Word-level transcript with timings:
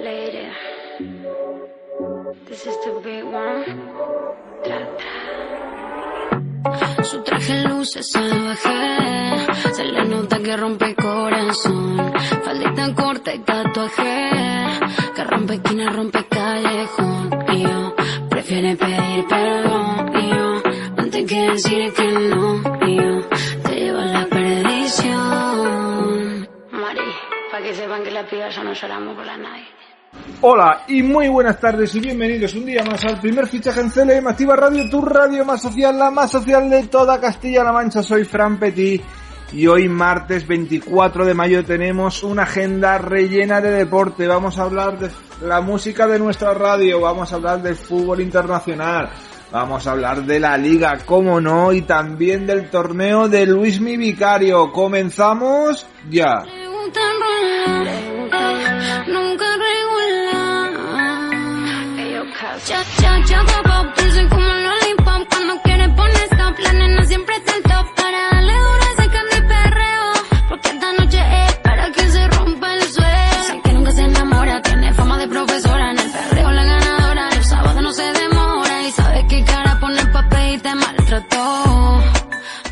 Lady. 0.00 0.48
This 2.48 2.66
is 2.66 2.76
the 2.84 2.90
big 3.04 3.22
one. 3.22 3.64
Tra, 4.64 4.78
tra. 4.98 5.12
Su 7.04 7.22
traje 7.22 7.60
luce 7.68 8.02
salvaje. 8.02 9.44
Se 9.74 9.84
le 9.84 10.04
nota 10.06 10.40
que 10.40 10.56
rompe 10.56 10.86
el 10.86 10.96
corazón. 10.96 12.12
Faldita 12.44 12.92
corta 12.94 13.32
y 13.32 13.38
tatuaje. 13.38 14.30
Que 15.14 15.22
rompe 15.24 15.54
esquina, 15.54 15.88
rompe 15.90 16.26
callejón. 16.26 17.30
Y 17.52 17.62
yo 17.62 17.94
prefiere 18.28 18.74
pedir 18.74 19.24
perdón. 19.28 20.10
Y 20.20 20.30
yo 20.30 20.62
antes 20.96 21.24
que 21.26 21.42
decir 21.52 21.92
que 21.92 22.10
no. 22.10 22.60
Y 22.88 22.96
yo 22.96 23.13
sepan 27.94 28.04
que 28.04 28.10
no 28.10 29.24
la 29.24 29.36
nadie. 29.36 29.64
Hola 30.40 30.82
y 30.88 31.02
muy 31.02 31.28
buenas 31.28 31.58
tardes 31.58 31.94
y 31.94 32.00
bienvenidos 32.00 32.54
un 32.54 32.66
día 32.66 32.84
más 32.84 33.04
al 33.04 33.20
primer 33.20 33.48
fichaje 33.48 33.80
en 33.80 33.90
CLM 33.90 34.28
Activa 34.28 34.54
Radio, 34.54 34.88
tu 34.88 35.00
radio 35.00 35.44
más 35.44 35.60
social, 35.60 35.98
la 35.98 36.10
más 36.10 36.30
social 36.30 36.70
de 36.70 36.86
toda 36.86 37.20
Castilla-La 37.20 37.72
Mancha. 37.72 38.02
Soy 38.02 38.24
Fran 38.24 38.58
Petit 38.58 39.02
y 39.52 39.66
hoy 39.66 39.88
martes 39.88 40.46
24 40.46 41.24
de 41.24 41.34
mayo 41.34 41.64
tenemos 41.64 42.22
una 42.22 42.44
agenda 42.44 42.98
rellena 42.98 43.60
de 43.60 43.72
deporte. 43.72 44.26
Vamos 44.26 44.58
a 44.58 44.62
hablar 44.62 44.98
de 44.98 45.10
la 45.42 45.60
música 45.60 46.06
de 46.06 46.18
nuestra 46.18 46.54
radio, 46.54 47.00
vamos 47.00 47.32
a 47.32 47.36
hablar 47.36 47.60
del 47.60 47.74
fútbol 47.74 48.20
internacional, 48.20 49.10
vamos 49.50 49.86
a 49.86 49.92
hablar 49.92 50.22
de 50.22 50.38
la 50.38 50.56
liga, 50.56 50.98
como 51.04 51.40
no, 51.40 51.72
y 51.72 51.82
también 51.82 52.46
del 52.46 52.70
torneo 52.70 53.28
de 53.28 53.46
Luis 53.46 53.80
Mi 53.80 53.96
Vicario. 53.96 54.70
Comenzamos 54.70 55.86
ya. 56.08 56.44
Nunca 59.06 59.46
regular. 59.66 60.70
Ya, 62.68 62.80
ya, 63.02 63.24
ya, 63.26 63.44
papá, 63.44 63.92
dulce 63.96 64.28
como 64.28 64.48
un 64.50 64.64
lollipop. 64.64 65.28
Cuando 65.28 65.62
quiere 65.62 65.88
pone 65.90 66.14
stop, 66.30 66.58
la 66.58 66.72
nena 66.72 67.04
siempre 67.04 67.34
está 67.36 67.56
en 67.56 67.62
top. 67.62 67.86
Para 67.96 68.18
darle 68.32 68.52
duro 68.52 68.84
ese 68.92 69.08
candy 69.10 69.48
perreo. 69.48 70.06
Porque 70.48 70.68
esta 70.68 70.92
noche 70.92 71.20
es 71.44 71.54
para 71.58 71.90
que 71.92 72.10
se 72.10 72.28
rompa 72.28 72.74
el 72.74 72.82
suelo. 72.82 73.44
Sé 73.46 73.60
que 73.64 73.72
nunca 73.72 73.92
se 73.92 74.02
enamora, 74.02 74.62
tiene 74.62 74.92
fama 74.94 75.18
de 75.18 75.28
profesora. 75.28 75.90
En 75.90 75.98
el 75.98 76.10
perreo 76.10 76.50
la 76.50 76.64
ganadora, 76.64 77.28
el 77.30 77.44
sábado 77.44 77.82
no 77.82 77.92
se 77.92 78.02
demora. 78.04 78.88
Y 78.88 78.90
sabe 78.92 79.26
qué 79.28 79.44
cara 79.44 79.78
pone 79.80 80.00
el 80.00 80.10
papel 80.10 80.54
y 80.54 80.58
te 80.58 80.74
maltrató. 80.74 82.02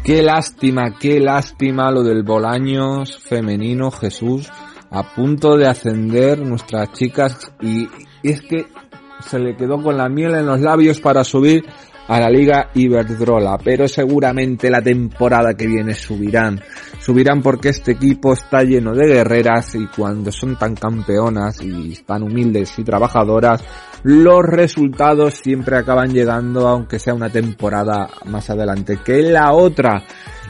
Qué 0.04 0.22
lástima, 0.22 0.98
qué 0.98 1.20
lástima 1.20 1.90
lo 1.90 2.02
del 2.02 2.22
Bolaños 2.24 3.18
femenino 3.18 3.90
Jesús 3.90 4.50
a 4.92 5.14
punto 5.14 5.56
de 5.56 5.66
ascender 5.66 6.38
nuestras 6.40 6.92
chicas 6.92 7.38
y, 7.60 7.88
y 8.22 8.30
es 8.30 8.42
que 8.42 8.66
se 9.26 9.38
le 9.38 9.56
quedó 9.56 9.82
con 9.82 9.96
la 9.96 10.08
miel 10.08 10.34
en 10.34 10.46
los 10.46 10.60
labios 10.60 11.00
para 11.00 11.24
subir 11.24 11.64
a 12.08 12.20
la 12.20 12.28
Liga 12.28 12.70
Iberdrola, 12.74 13.58
pero 13.62 13.86
seguramente 13.88 14.70
la 14.70 14.82
temporada 14.82 15.54
que 15.54 15.66
viene 15.66 15.94
subirán. 15.94 16.60
Subirán 17.00 17.40
porque 17.42 17.70
este 17.70 17.92
equipo 17.92 18.32
está 18.32 18.62
lleno 18.62 18.94
de 18.94 19.06
guerreras 19.06 19.74
y 19.76 19.86
cuando 19.86 20.30
son 20.30 20.56
tan 20.56 20.74
campeonas 20.74 21.60
y 21.62 21.94
tan 22.04 22.22
humildes 22.22 22.78
y 22.78 22.84
trabajadoras, 22.84 23.62
los 24.02 24.42
resultados 24.44 25.34
siempre 25.34 25.76
acaban 25.76 26.12
llegando 26.12 26.68
aunque 26.68 26.98
sea 26.98 27.14
una 27.14 27.30
temporada 27.30 28.08
más 28.26 28.50
adelante 28.50 28.98
que 29.04 29.22
la 29.22 29.52
otra. 29.52 30.02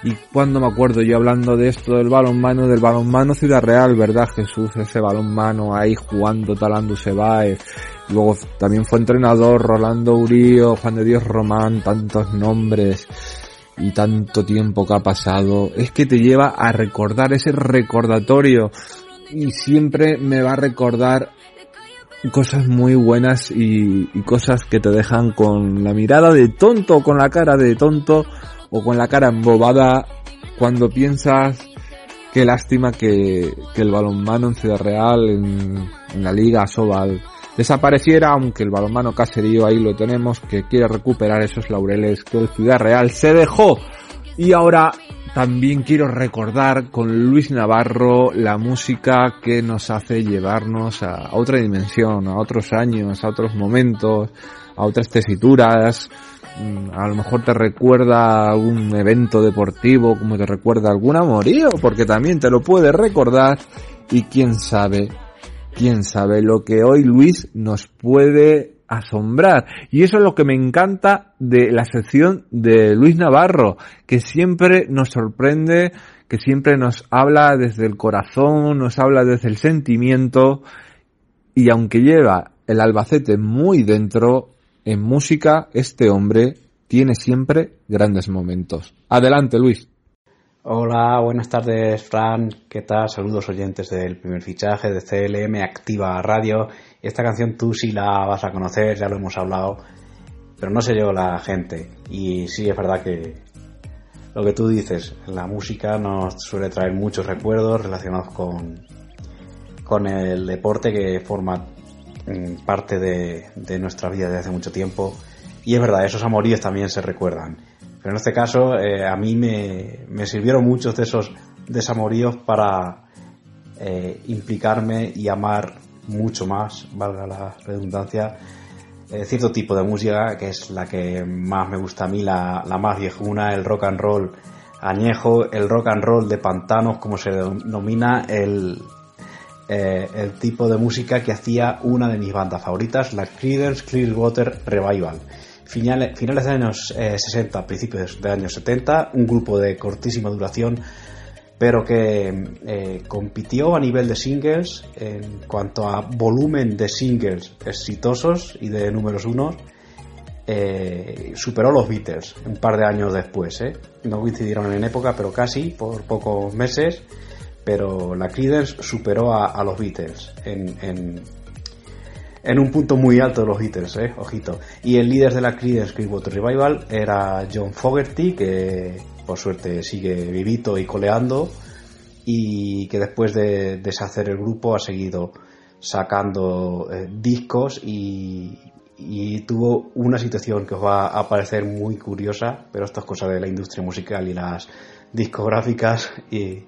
Y 0.05 0.15
cuando 0.33 0.59
me 0.59 0.67
acuerdo 0.67 1.01
yo 1.01 1.17
hablando 1.17 1.57
de 1.57 1.69
esto 1.69 1.95
del 1.95 2.09
balonmano, 2.09 2.67
del 2.67 2.81
balonmano 2.81 3.35
Ciudad 3.35 3.63
Real, 3.63 3.95
¿verdad 3.95 4.29
Jesús? 4.35 4.71
Ese 4.75 5.01
balonmano 5.01 5.77
ahí 5.77 5.95
jugando 5.95 6.57
Talando 6.57 6.97
Sebae. 6.97 7.57
Luego 8.09 8.37
también 8.59 8.85
fue 8.85 8.99
entrenador 8.99 9.63
Rolando 9.63 10.17
Urío, 10.17 10.75
Juan 10.75 10.97
de 10.97 11.05
Dios 11.05 11.23
Román, 11.23 11.83
tantos 11.83 12.35
nombres 12.35 13.07
y 13.79 13.93
tanto 13.93 14.45
tiempo 14.45 14.85
que 14.85 14.95
ha 14.95 15.01
pasado. 15.01 15.71
Es 15.77 15.93
que 15.93 16.05
te 16.05 16.19
lleva 16.19 16.49
a 16.49 16.73
recordar 16.73 17.33
ese 17.33 17.53
recordatorio 17.53 18.73
y 19.31 19.53
siempre 19.53 20.19
me 20.19 20.43
va 20.43 20.55
a 20.55 20.57
recordar 20.57 21.31
cosas 22.33 22.67
muy 22.67 22.97
buenas 22.97 23.53
y, 23.53 24.11
y 24.13 24.23
cosas 24.23 24.65
que 24.65 24.81
te 24.81 24.91
dejan 24.91 25.31
con 25.31 25.85
la 25.85 25.95
mirada 25.95 26.33
de 26.33 26.49
tonto, 26.49 27.05
con 27.05 27.19
la 27.19 27.31
cara 27.31 27.57
de 27.57 27.77
tonto 27.77 28.25
o 28.73 28.83
con 28.83 28.97
la 28.97 29.07
cara 29.07 29.29
embobada 29.29 30.05
cuando 30.59 30.89
piensas 30.89 31.69
qué 32.33 32.45
lástima 32.45 32.91
que, 32.91 33.55
que 33.75 33.83
el 33.83 33.91
balonmano 33.91 34.49
en 34.49 34.55
Ciudad 34.55 34.81
Real, 34.81 35.29
en, 35.29 36.23
la 36.23 36.33
Liga 36.33 36.67
Sobal, 36.67 37.23
desapareciera, 37.57 38.31
aunque 38.31 38.63
el 38.63 38.71
balonmano 38.71 39.15
caserío 39.15 39.67
ahí 39.67 39.79
lo 39.79 39.95
tenemos, 39.95 40.41
que 40.41 40.65
quiere 40.65 40.89
recuperar 40.89 41.43
esos 41.43 41.69
laureles 41.69 42.25
que 42.25 42.39
el 42.39 42.49
Ciudad 42.49 42.79
Real 42.79 43.11
se 43.11 43.35
dejó. 43.35 43.79
Y 44.39 44.53
ahora 44.53 44.91
también 45.35 45.83
quiero 45.83 46.09
recordar 46.09 46.91
con 46.91 47.31
Luis 47.31 47.51
Navarro 47.51 48.33
la 48.33 48.57
música 48.57 49.35
que 49.43 49.63
nos 49.63 49.91
hace 49.91 50.23
llevarnos 50.25 51.03
a 51.03 51.31
otra 51.33 51.59
dimensión, 51.59 52.27
a 52.29 52.39
otros 52.39 52.73
años, 52.73 53.23
a 53.23 53.29
otros 53.29 53.55
momentos, 53.55 54.31
a 54.77 54.85
otras 54.87 55.09
tesituras. 55.11 56.09
Mm, 56.61 56.91
A 56.93 57.09
lo 57.09 57.15
mejor 57.15 57.45
te 57.45 57.55
recuerda 57.55 58.51
algún 58.51 58.95
evento 58.95 59.43
deportivo, 59.43 60.19
como 60.19 60.37
te 60.37 60.47
recuerda 60.47 60.91
algún 60.91 61.17
amorío, 61.17 61.69
porque 61.81 62.05
también 62.05 62.39
te 62.39 62.51
lo 62.51 62.61
puede 62.61 62.93
recordar. 62.93 63.59
Y 64.11 64.25
quién 64.25 64.55
sabe, 64.57 65.09
quién 65.75 66.05
sabe 66.05 66.43
lo 66.43 66.65
que 66.65 66.83
hoy 66.85 67.03
Luis 67.03 67.49
nos 67.55 67.87
puede 67.87 68.77
asombrar. 68.89 69.65
Y 69.91 70.03
eso 70.03 70.19
es 70.19 70.23
lo 70.23 70.35
que 70.35 70.45
me 70.45 70.55
encanta 70.55 71.33
de 71.39 71.71
la 71.73 71.85
sección 71.85 72.45
de 72.51 72.95
Luis 72.95 73.17
Navarro, 73.17 73.79
que 74.07 74.21
siempre 74.21 74.87
nos 74.91 75.09
sorprende, 75.09 75.93
que 76.29 76.37
siempre 76.37 76.77
nos 76.77 77.07
habla 77.11 77.57
desde 77.57 77.87
el 77.87 77.97
corazón, 77.97 78.79
nos 78.79 78.99
habla 78.99 79.25
desde 79.25 79.49
el 79.49 79.57
sentimiento, 79.57 80.63
y 81.55 81.71
aunque 81.71 82.01
lleva 82.01 82.53
el 82.67 82.81
Albacete 82.81 83.39
muy 83.39 83.83
dentro, 83.83 84.55
en 84.85 85.01
música 85.01 85.69
este 85.73 86.11
hombre 86.11 86.55
tiene 86.89 87.15
siempre 87.15 87.79
grandes 87.89 88.29
momentos. 88.29 88.95
Adelante 89.09 89.59
Luis. 89.59 89.89
Hola, 90.65 91.21
buenas 91.21 91.49
tardes, 91.49 92.03
Fran. 92.05 92.49
¿Qué 92.69 92.83
tal? 92.83 93.09
Saludos 93.09 93.49
oyentes 93.49 93.91
del 93.91 94.19
primer 94.21 94.43
fichaje 94.43 94.93
de 94.93 95.01
CLM 95.01 95.57
Activa 95.63 96.23
Radio. 96.23 96.69
Esta 97.01 97.25
canción 97.25 97.57
tú 97.57 97.75
sí 97.75 97.91
la 97.91 98.27
vas 98.27 98.45
a 98.45 98.53
conocer, 98.53 98.97
ya 98.97 99.09
lo 99.09 99.17
hemos 99.17 99.37
hablado, 99.37 99.79
pero 100.61 100.71
no 100.71 100.81
sé 100.81 100.95
yo 100.97 101.13
la 101.13 101.39
gente. 101.41 101.91
Y 102.11 102.47
sí 102.47 102.69
es 102.69 102.77
verdad 102.77 103.03
que 103.03 103.35
lo 104.35 104.45
que 104.45 104.53
tú 104.53 104.69
dices, 104.69 105.17
la 105.27 105.47
música 105.47 105.99
nos 105.99 106.35
suele 106.39 106.69
traer 106.69 106.93
muchos 106.93 107.27
recuerdos 107.27 107.83
relacionados 107.83 108.33
con, 108.33 108.87
con 109.83 110.07
el 110.07 110.47
deporte 110.47 110.93
que 110.93 111.19
forma 111.21 111.67
parte 112.65 112.99
de, 112.99 113.79
nuestra 113.79 114.09
vida 114.09 114.27
desde 114.27 114.41
hace 114.41 114.51
mucho 114.51 114.73
tiempo. 114.73 115.17
Y 115.65 115.75
es 115.75 115.81
verdad, 115.81 116.05
esos 116.05 116.23
amoríos 116.23 116.61
también 116.61 116.89
se 116.89 117.01
recuerdan. 117.01 117.57
Pero 117.99 118.11
en 118.11 118.17
este 118.17 118.33
caso, 118.33 118.79
eh, 118.79 119.07
a 119.07 119.17
mí 119.17 119.37
me, 119.37 120.27
sirvieron 120.27 120.65
muchos 120.65 120.97
de 120.97 121.05
esos 121.05 121.33
desamoríos 121.69 122.37
para 122.39 123.05
eh, 123.79 124.21
implicarme 124.27 125.13
y 125.15 125.29
amar 125.29 125.75
mucho 126.09 126.47
más, 126.47 126.89
valga 126.95 127.27
la 127.27 127.57
redundancia, 127.65 128.39
eh, 129.11 129.25
cierto 129.25 129.53
tipo 129.53 129.77
de 129.77 129.85
música 129.85 130.37
que 130.37 130.49
es 130.49 130.71
la 130.71 130.87
que 130.87 131.25
más 131.25 131.69
me 131.69 131.77
gusta 131.77 132.07
a 132.07 132.09
mí, 132.09 132.23
la 132.23 132.65
más 132.81 132.99
viejuna, 132.99 133.55
el 133.55 133.65
rock 133.65 133.85
and 133.85 134.01
roll 134.01 134.33
añejo, 134.83 135.51
el 135.53 135.69
rock 135.69 135.89
and 135.89 136.03
roll 136.03 136.29
de 136.29 136.39
pantanos, 136.39 136.99
como 136.99 137.17
se 137.17 137.31
denomina 137.31 138.25
el, 138.29 138.83
eh, 139.75 140.07
el 140.15 140.33
tipo 140.33 140.69
de 140.69 140.77
música 140.77 141.23
que 141.23 141.33
hacía 141.33 141.79
una 141.83 142.09
de 142.09 142.19
mis 142.19 142.31
bandas 142.31 142.63
favoritas, 142.63 143.15
la 143.15 143.25
Creedence 143.25 143.85
Clearwater 143.85 144.61
Revival. 144.67 145.19
Finales, 145.65 146.19
finales 146.19 146.45
de 146.45 146.51
años 146.51 146.95
eh, 146.95 147.19
60, 147.19 147.67
principios 147.67 148.21
de 148.21 148.31
años 148.31 148.53
70, 148.53 149.13
un 149.15 149.27
grupo 149.27 149.59
de 149.59 149.79
cortísima 149.79 150.29
duración, 150.29 150.79
pero 151.57 151.85
que 151.85 152.29
eh, 152.67 153.03
compitió 153.09 153.75
a 153.75 153.81
nivel 153.81 154.09
de 154.09 154.17
singles 154.17 154.85
en 154.97 155.41
cuanto 155.47 155.89
a 155.89 156.03
volumen 156.03 156.77
de 156.77 156.91
singles 156.91 157.55
exitosos 157.65 158.59
y 158.61 158.69
de 158.69 158.93
números 158.93 159.25
unos. 159.25 159.57
Eh, 160.47 161.33
superó 161.35 161.71
los 161.71 161.89
Beatles 161.89 162.35
un 162.45 162.57
par 162.57 162.77
de 162.77 162.85
años 162.85 163.15
después. 163.15 163.59
¿eh? 163.63 163.73
No 164.05 164.21
coincidieron 164.21 164.71
en 164.71 164.85
época, 164.85 165.15
pero 165.17 165.33
casi 165.33 165.71
por 165.71 166.03
pocos 166.03 166.53
meses. 166.53 167.03
Pero 167.65 168.15
la 168.15 168.29
Creedence 168.29 168.83
superó 168.83 169.33
a, 169.33 169.63
los 169.65 169.79
Beatles 169.79 170.33
en, 170.45 171.23
un 172.59 172.71
punto 172.71 172.97
muy 172.97 173.21
alto 173.21 173.43
de 173.43 173.47
los 173.47 173.59
Beatles, 173.59 173.97
¿eh? 173.97 174.13
ojito. 174.17 174.59
Y 174.83 174.97
el 174.97 175.09
líder 175.09 175.35
de 175.35 175.41
la 175.41 175.57
Creedence 175.57 175.95
Clearwater 175.95 176.35
Revival 176.35 176.87
era 176.91 177.47
John 177.53 177.73
Fogerty, 177.73 178.33
que 178.33 178.97
por 179.27 179.39
suerte 179.39 179.83
sigue 179.83 180.31
vivito 180.31 180.77
y 180.77 180.85
coleando 180.85 181.49
y 182.25 182.89
que 182.89 182.99
después 182.99 183.35
de 183.35 183.79
deshacer 183.79 184.29
el 184.29 184.37
grupo 184.37 184.75
ha 184.75 184.79
seguido 184.79 185.33
sacando 185.81 186.89
eh, 186.93 187.09
discos 187.11 187.81
y, 187.83 188.59
tuvo 189.49 189.91
una 189.97 190.17
situación 190.17 190.65
que 190.65 190.77
os 190.77 190.85
va 190.85 191.09
a 191.09 191.29
parecer 191.29 191.65
muy 191.65 191.97
curiosa, 191.97 192.67
pero 192.71 192.85
esto 192.85 193.01
es 193.01 193.07
cosa 193.07 193.27
de 193.27 193.41
la 193.41 193.49
industria 193.49 193.83
musical 193.83 194.29
y 194.29 194.33
las 194.33 194.69
discográficas 195.13 196.13
y 196.31 196.63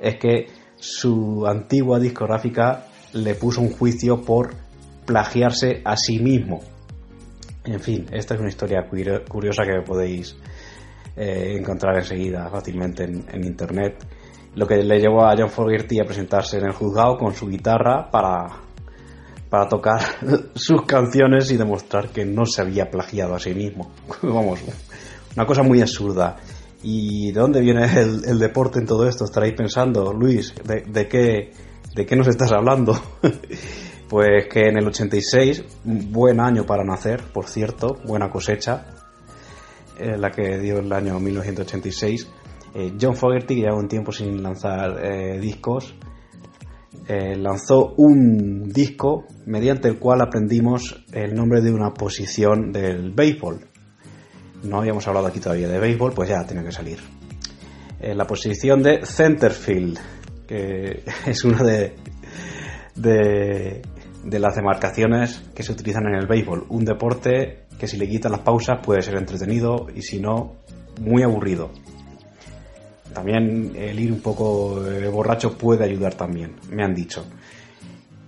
es 0.00 0.16
que 0.16 0.46
su 0.76 1.46
antigua 1.46 1.98
discográfica 1.98 2.86
le 3.12 3.34
puso 3.34 3.60
un 3.60 3.70
juicio 3.70 4.22
por 4.22 4.54
plagiarse 5.04 5.80
a 5.84 5.96
sí 5.96 6.18
mismo. 6.18 6.60
En 7.64 7.80
fin, 7.80 8.06
esta 8.12 8.34
es 8.34 8.40
una 8.40 8.48
historia 8.48 8.86
curiosa 9.28 9.64
que 9.64 9.82
podéis 9.84 10.36
eh, 11.16 11.56
encontrar 11.58 11.96
enseguida 11.96 12.48
fácilmente 12.48 13.04
en, 13.04 13.44
internet. 13.44 14.04
Lo 14.54 14.66
que 14.66 14.76
le 14.76 15.00
llevó 15.00 15.26
a 15.26 15.34
John 15.36 15.50
Fogerty 15.50 16.00
a 16.00 16.04
presentarse 16.04 16.58
en 16.58 16.66
el 16.66 16.72
juzgado 16.72 17.16
con 17.16 17.34
su 17.34 17.48
guitarra 17.48 18.10
para, 18.10 18.46
para 19.50 19.68
tocar 19.68 20.00
sus 20.54 20.82
canciones 20.82 21.50
y 21.50 21.56
demostrar 21.56 22.10
que 22.10 22.24
no 22.24 22.46
se 22.46 22.62
había 22.62 22.90
plagiado 22.90 23.34
a 23.34 23.38
sí 23.38 23.54
mismo. 23.54 23.90
Vamos, 24.22 24.60
una 25.36 25.46
cosa 25.46 25.62
muy 25.62 25.80
absurda. 25.80 26.36
¿Y 26.82 27.32
de 27.32 27.40
dónde 27.40 27.60
viene 27.60 27.84
el, 28.00 28.38
deporte 28.38 28.78
en 28.78 28.86
todo 28.86 29.06
esto? 29.08 29.24
Estaréis 29.24 29.54
pensando, 29.54 30.12
Luis, 30.12 30.54
¿de, 30.64 31.08
qué, 31.08 31.52
¿de 31.94 32.06
qué 32.06 32.16
nos 32.16 32.28
estás 32.28 32.52
hablando? 32.52 33.00
pues 34.08 34.46
que 34.50 34.68
en 34.68 34.78
el 34.78 34.86
86, 34.86 35.64
buen 35.84 36.40
año 36.40 36.64
para 36.64 36.84
nacer, 36.84 37.22
por 37.32 37.46
cierto, 37.46 37.98
buena 38.04 38.30
cosecha, 38.30 38.86
eh, 39.98 40.16
la 40.16 40.30
que 40.30 40.58
dio 40.58 40.78
el 40.78 40.92
año 40.92 41.18
1986. 41.18 42.28
Eh, 42.74 42.92
John 43.00 43.16
Fogerty, 43.16 43.56
que 43.56 43.62
lleva 43.62 43.76
un 43.76 43.88
tiempo 43.88 44.12
sin 44.12 44.42
lanzar 44.42 45.04
eh, 45.04 45.38
discos, 45.40 45.94
lanzó 47.08 47.94
un 47.96 48.68
disco 48.68 49.24
mediante 49.46 49.88
el 49.88 49.98
cual 49.98 50.20
aprendimos 50.20 51.06
el 51.10 51.34
nombre 51.34 51.62
de 51.62 51.72
una 51.72 51.94
posición 51.94 52.70
del 52.70 53.12
béisbol. 53.12 53.60
No 54.62 54.78
habíamos 54.78 55.06
hablado 55.06 55.26
aquí 55.26 55.40
todavía 55.40 55.68
de 55.68 55.78
béisbol, 55.78 56.12
pues 56.12 56.28
ya 56.28 56.44
tiene 56.46 56.64
que 56.64 56.72
salir. 56.72 56.98
la 58.00 58.26
posición 58.26 58.82
de 58.82 59.04
centerfield, 59.04 59.98
que 60.46 61.02
es 61.26 61.44
una 61.44 61.62
de, 61.62 61.94
de, 62.94 63.82
de 64.24 64.38
las 64.38 64.56
demarcaciones 64.56 65.42
que 65.54 65.62
se 65.62 65.72
utilizan 65.72 66.06
en 66.06 66.14
el 66.14 66.26
béisbol. 66.26 66.66
Un 66.68 66.84
deporte 66.84 67.66
que 67.78 67.86
si 67.86 67.96
le 67.96 68.08
quitan 68.08 68.32
las 68.32 68.40
pausas 68.40 68.80
puede 68.84 69.02
ser 69.02 69.16
entretenido 69.16 69.86
y 69.94 70.02
si 70.02 70.20
no, 70.20 70.56
muy 71.00 71.22
aburrido. 71.22 71.70
También 73.12 73.72
el 73.76 73.98
ir 73.98 74.12
un 74.12 74.20
poco 74.20 74.84
eh, 74.86 75.08
borracho 75.08 75.56
puede 75.56 75.84
ayudar 75.84 76.14
también, 76.14 76.56
me 76.70 76.84
han 76.84 76.94
dicho. 76.94 77.24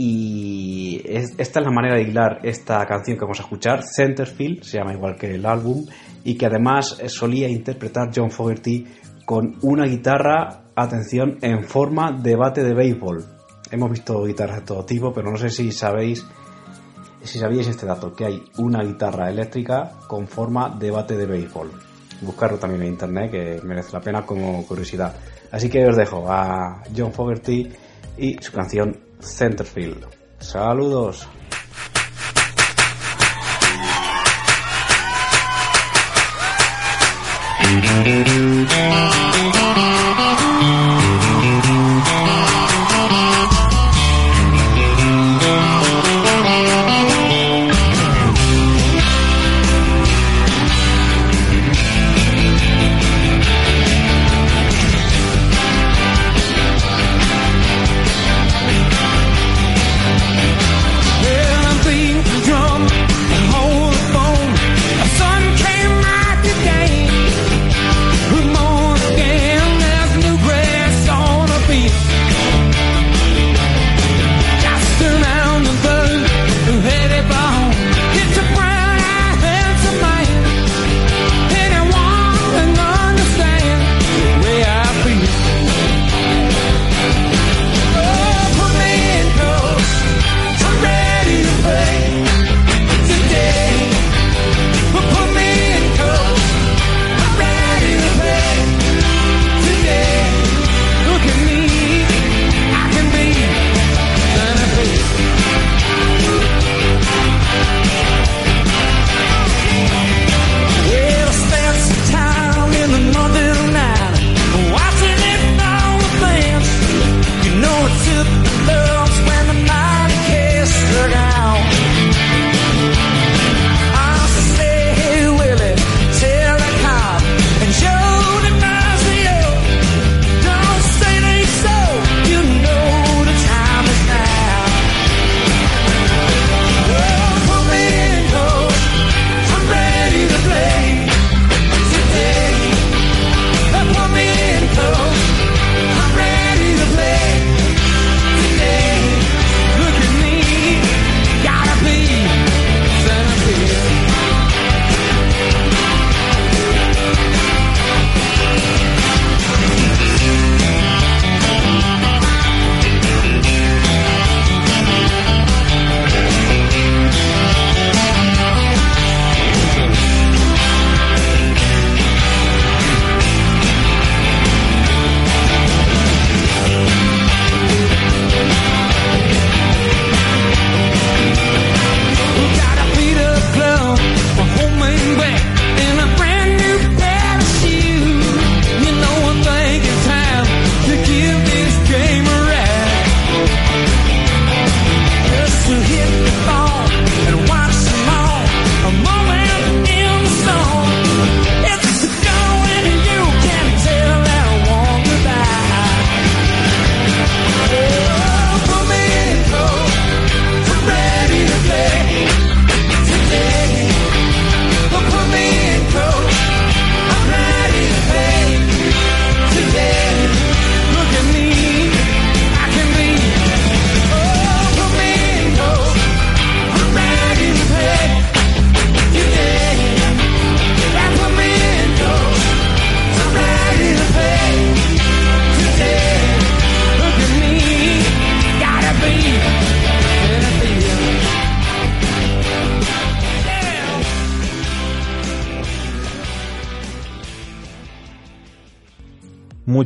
Y 0.03 1.03
esta 1.05 1.61
es 1.61 1.67
la 1.67 1.71
manera 1.71 1.97
de 1.97 2.05
hilar 2.05 2.41
esta 2.43 2.87
canción 2.87 3.19
que 3.19 3.25
vamos 3.27 3.39
a 3.41 3.43
escuchar, 3.43 3.83
Centerfield, 3.85 4.63
se 4.63 4.79
llama 4.79 4.95
igual 4.95 5.15
que 5.15 5.35
el 5.35 5.45
álbum, 5.45 5.85
y 6.25 6.39
que 6.39 6.47
además 6.47 6.97
solía 7.09 7.51
interpretar 7.51 8.11
John 8.17 8.31
Fogerty 8.31 8.87
con 9.27 9.59
una 9.61 9.85
guitarra, 9.85 10.63
atención, 10.75 11.37
en 11.43 11.65
forma 11.65 12.13
de 12.13 12.35
bate 12.35 12.65
de 12.65 12.73
béisbol. 12.73 13.27
Hemos 13.71 13.91
visto 13.91 14.25
guitarras 14.25 14.61
de 14.61 14.63
todo 14.63 14.87
tipo, 14.87 15.13
pero 15.13 15.31
no 15.31 15.37
sé 15.37 15.51
si 15.51 15.71
sabéis 15.71 16.25
si 17.23 17.39
sabíais 17.39 17.69
este 17.69 17.85
dato, 17.85 18.15
que 18.15 18.25
hay 18.25 18.43
una 18.57 18.83
guitarra 18.83 19.29
eléctrica 19.29 19.99
con 20.09 20.27
forma 20.27 20.71
de 20.79 20.91
bate 20.91 21.15
de 21.15 21.27
béisbol. 21.27 21.73
Buscarlo 22.23 22.57
también 22.57 22.85
en 22.85 22.89
internet, 22.89 23.31
que 23.31 23.61
merece 23.65 23.93
la 23.93 24.01
pena 24.01 24.25
como 24.25 24.65
curiosidad. 24.67 25.15
Así 25.53 25.69
que 25.69 25.87
os 25.87 25.95
dejo 25.95 26.25
a 26.27 26.85
John 26.97 27.13
Fogerty 27.13 27.69
y 28.17 28.43
su 28.43 28.51
canción 28.51 29.10
Centerfield. 29.23 30.07
Saludos. 30.39 31.27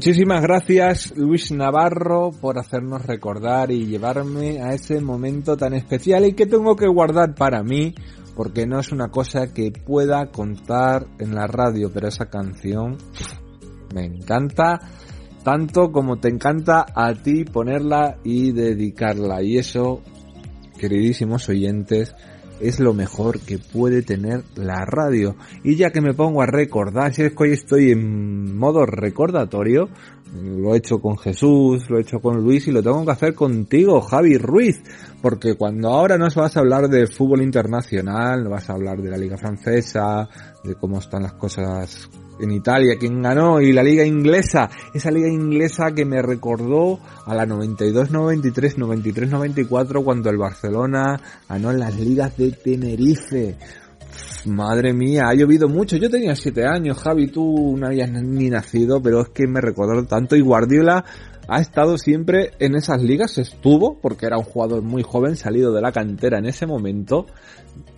Muchísimas 0.04 0.42
gracias 0.42 1.16
Luis 1.16 1.50
Navarro 1.50 2.30
por 2.30 2.58
hacernos 2.58 3.06
recordar 3.06 3.70
y 3.70 3.86
llevarme 3.86 4.60
a 4.60 4.74
ese 4.74 5.00
momento 5.00 5.56
tan 5.56 5.72
especial 5.72 6.26
y 6.26 6.34
que 6.34 6.44
tengo 6.44 6.76
que 6.76 6.86
guardar 6.86 7.34
para 7.34 7.62
mí 7.62 7.94
porque 8.36 8.66
no 8.66 8.78
es 8.80 8.92
una 8.92 9.08
cosa 9.08 9.54
que 9.54 9.72
pueda 9.72 10.26
contar 10.26 11.06
en 11.18 11.34
la 11.34 11.46
radio, 11.46 11.90
pero 11.90 12.08
esa 12.08 12.26
canción 12.26 12.98
me 13.94 14.04
encanta 14.04 14.78
tanto 15.42 15.90
como 15.90 16.18
te 16.18 16.28
encanta 16.28 16.84
a 16.94 17.14
ti 17.14 17.46
ponerla 17.46 18.18
y 18.24 18.52
dedicarla. 18.52 19.42
Y 19.42 19.56
eso, 19.56 20.02
queridísimos 20.78 21.48
oyentes, 21.48 22.14
es 22.60 22.80
lo 22.80 22.94
mejor 22.94 23.40
que 23.40 23.58
puede 23.58 24.02
tener 24.02 24.44
la 24.56 24.84
radio. 24.84 25.36
Y 25.62 25.76
ya 25.76 25.90
que 25.90 26.00
me 26.00 26.14
pongo 26.14 26.42
a 26.42 26.46
recordar, 26.46 27.14
si 27.14 27.22
es 27.22 27.32
que 27.32 27.42
hoy 27.42 27.52
estoy 27.52 27.90
en 27.90 28.56
modo 28.56 28.86
recordatorio, 28.86 29.88
lo 30.42 30.74
he 30.74 30.78
hecho 30.78 30.98
con 30.98 31.16
Jesús, 31.16 31.88
lo 31.88 31.98
he 31.98 32.02
hecho 32.02 32.18
con 32.18 32.42
Luis 32.42 32.66
y 32.66 32.72
lo 32.72 32.82
tengo 32.82 33.04
que 33.04 33.12
hacer 33.12 33.34
contigo, 33.34 34.00
Javi 34.00 34.36
Ruiz, 34.38 34.82
porque 35.22 35.54
cuando 35.54 35.90
ahora 35.90 36.18
nos 36.18 36.34
vas 36.34 36.56
a 36.56 36.60
hablar 36.60 36.88
de 36.88 37.06
fútbol 37.06 37.42
internacional, 37.42 38.42
nos 38.42 38.52
vas 38.52 38.70
a 38.70 38.72
hablar 38.72 39.00
de 39.00 39.10
la 39.10 39.16
liga 39.16 39.36
francesa, 39.36 40.28
de 40.64 40.74
cómo 40.74 40.98
están 40.98 41.22
las 41.22 41.34
cosas 41.34 42.08
en 42.40 42.50
Italia, 42.50 42.96
quién 42.98 43.22
ganó, 43.22 43.60
y 43.60 43.72
la 43.72 43.82
liga 43.82 44.04
inglesa, 44.04 44.70
esa 44.92 45.10
liga 45.10 45.28
inglesa 45.28 45.92
que 45.94 46.04
me 46.04 46.22
recordó 46.22 46.98
a 47.26 47.34
la 47.34 47.46
92-93, 47.46 48.76
93-94 48.76 50.04
cuando 50.04 50.30
el 50.30 50.38
Barcelona 50.38 51.20
ganó 51.48 51.70
en 51.70 51.80
las 51.80 51.98
ligas 51.98 52.36
de 52.36 52.52
Tenerife. 52.52 53.56
Madre 54.46 54.92
mía, 54.92 55.24
ha 55.28 55.34
llovido 55.34 55.68
mucho. 55.68 55.96
Yo 55.96 56.10
tenía 56.10 56.36
7 56.36 56.66
años, 56.66 56.98
Javi, 56.98 57.28
tú 57.28 57.76
no 57.78 57.86
habías 57.86 58.10
ni 58.10 58.50
nacido, 58.50 59.02
pero 59.02 59.22
es 59.22 59.28
que 59.30 59.46
me 59.46 59.60
recordó 59.60 60.04
tanto. 60.04 60.36
Y 60.36 60.40
Guardiola 60.40 61.04
ha 61.48 61.60
estado 61.60 61.98
siempre 61.98 62.52
en 62.58 62.74
esas 62.74 63.02
ligas, 63.02 63.38
estuvo, 63.38 63.98
porque 64.00 64.26
era 64.26 64.38
un 64.38 64.44
jugador 64.44 64.82
muy 64.82 65.02
joven, 65.02 65.36
salido 65.36 65.72
de 65.72 65.82
la 65.82 65.92
cantera 65.92 66.38
en 66.38 66.46
ese 66.46 66.66
momento. 66.66 67.26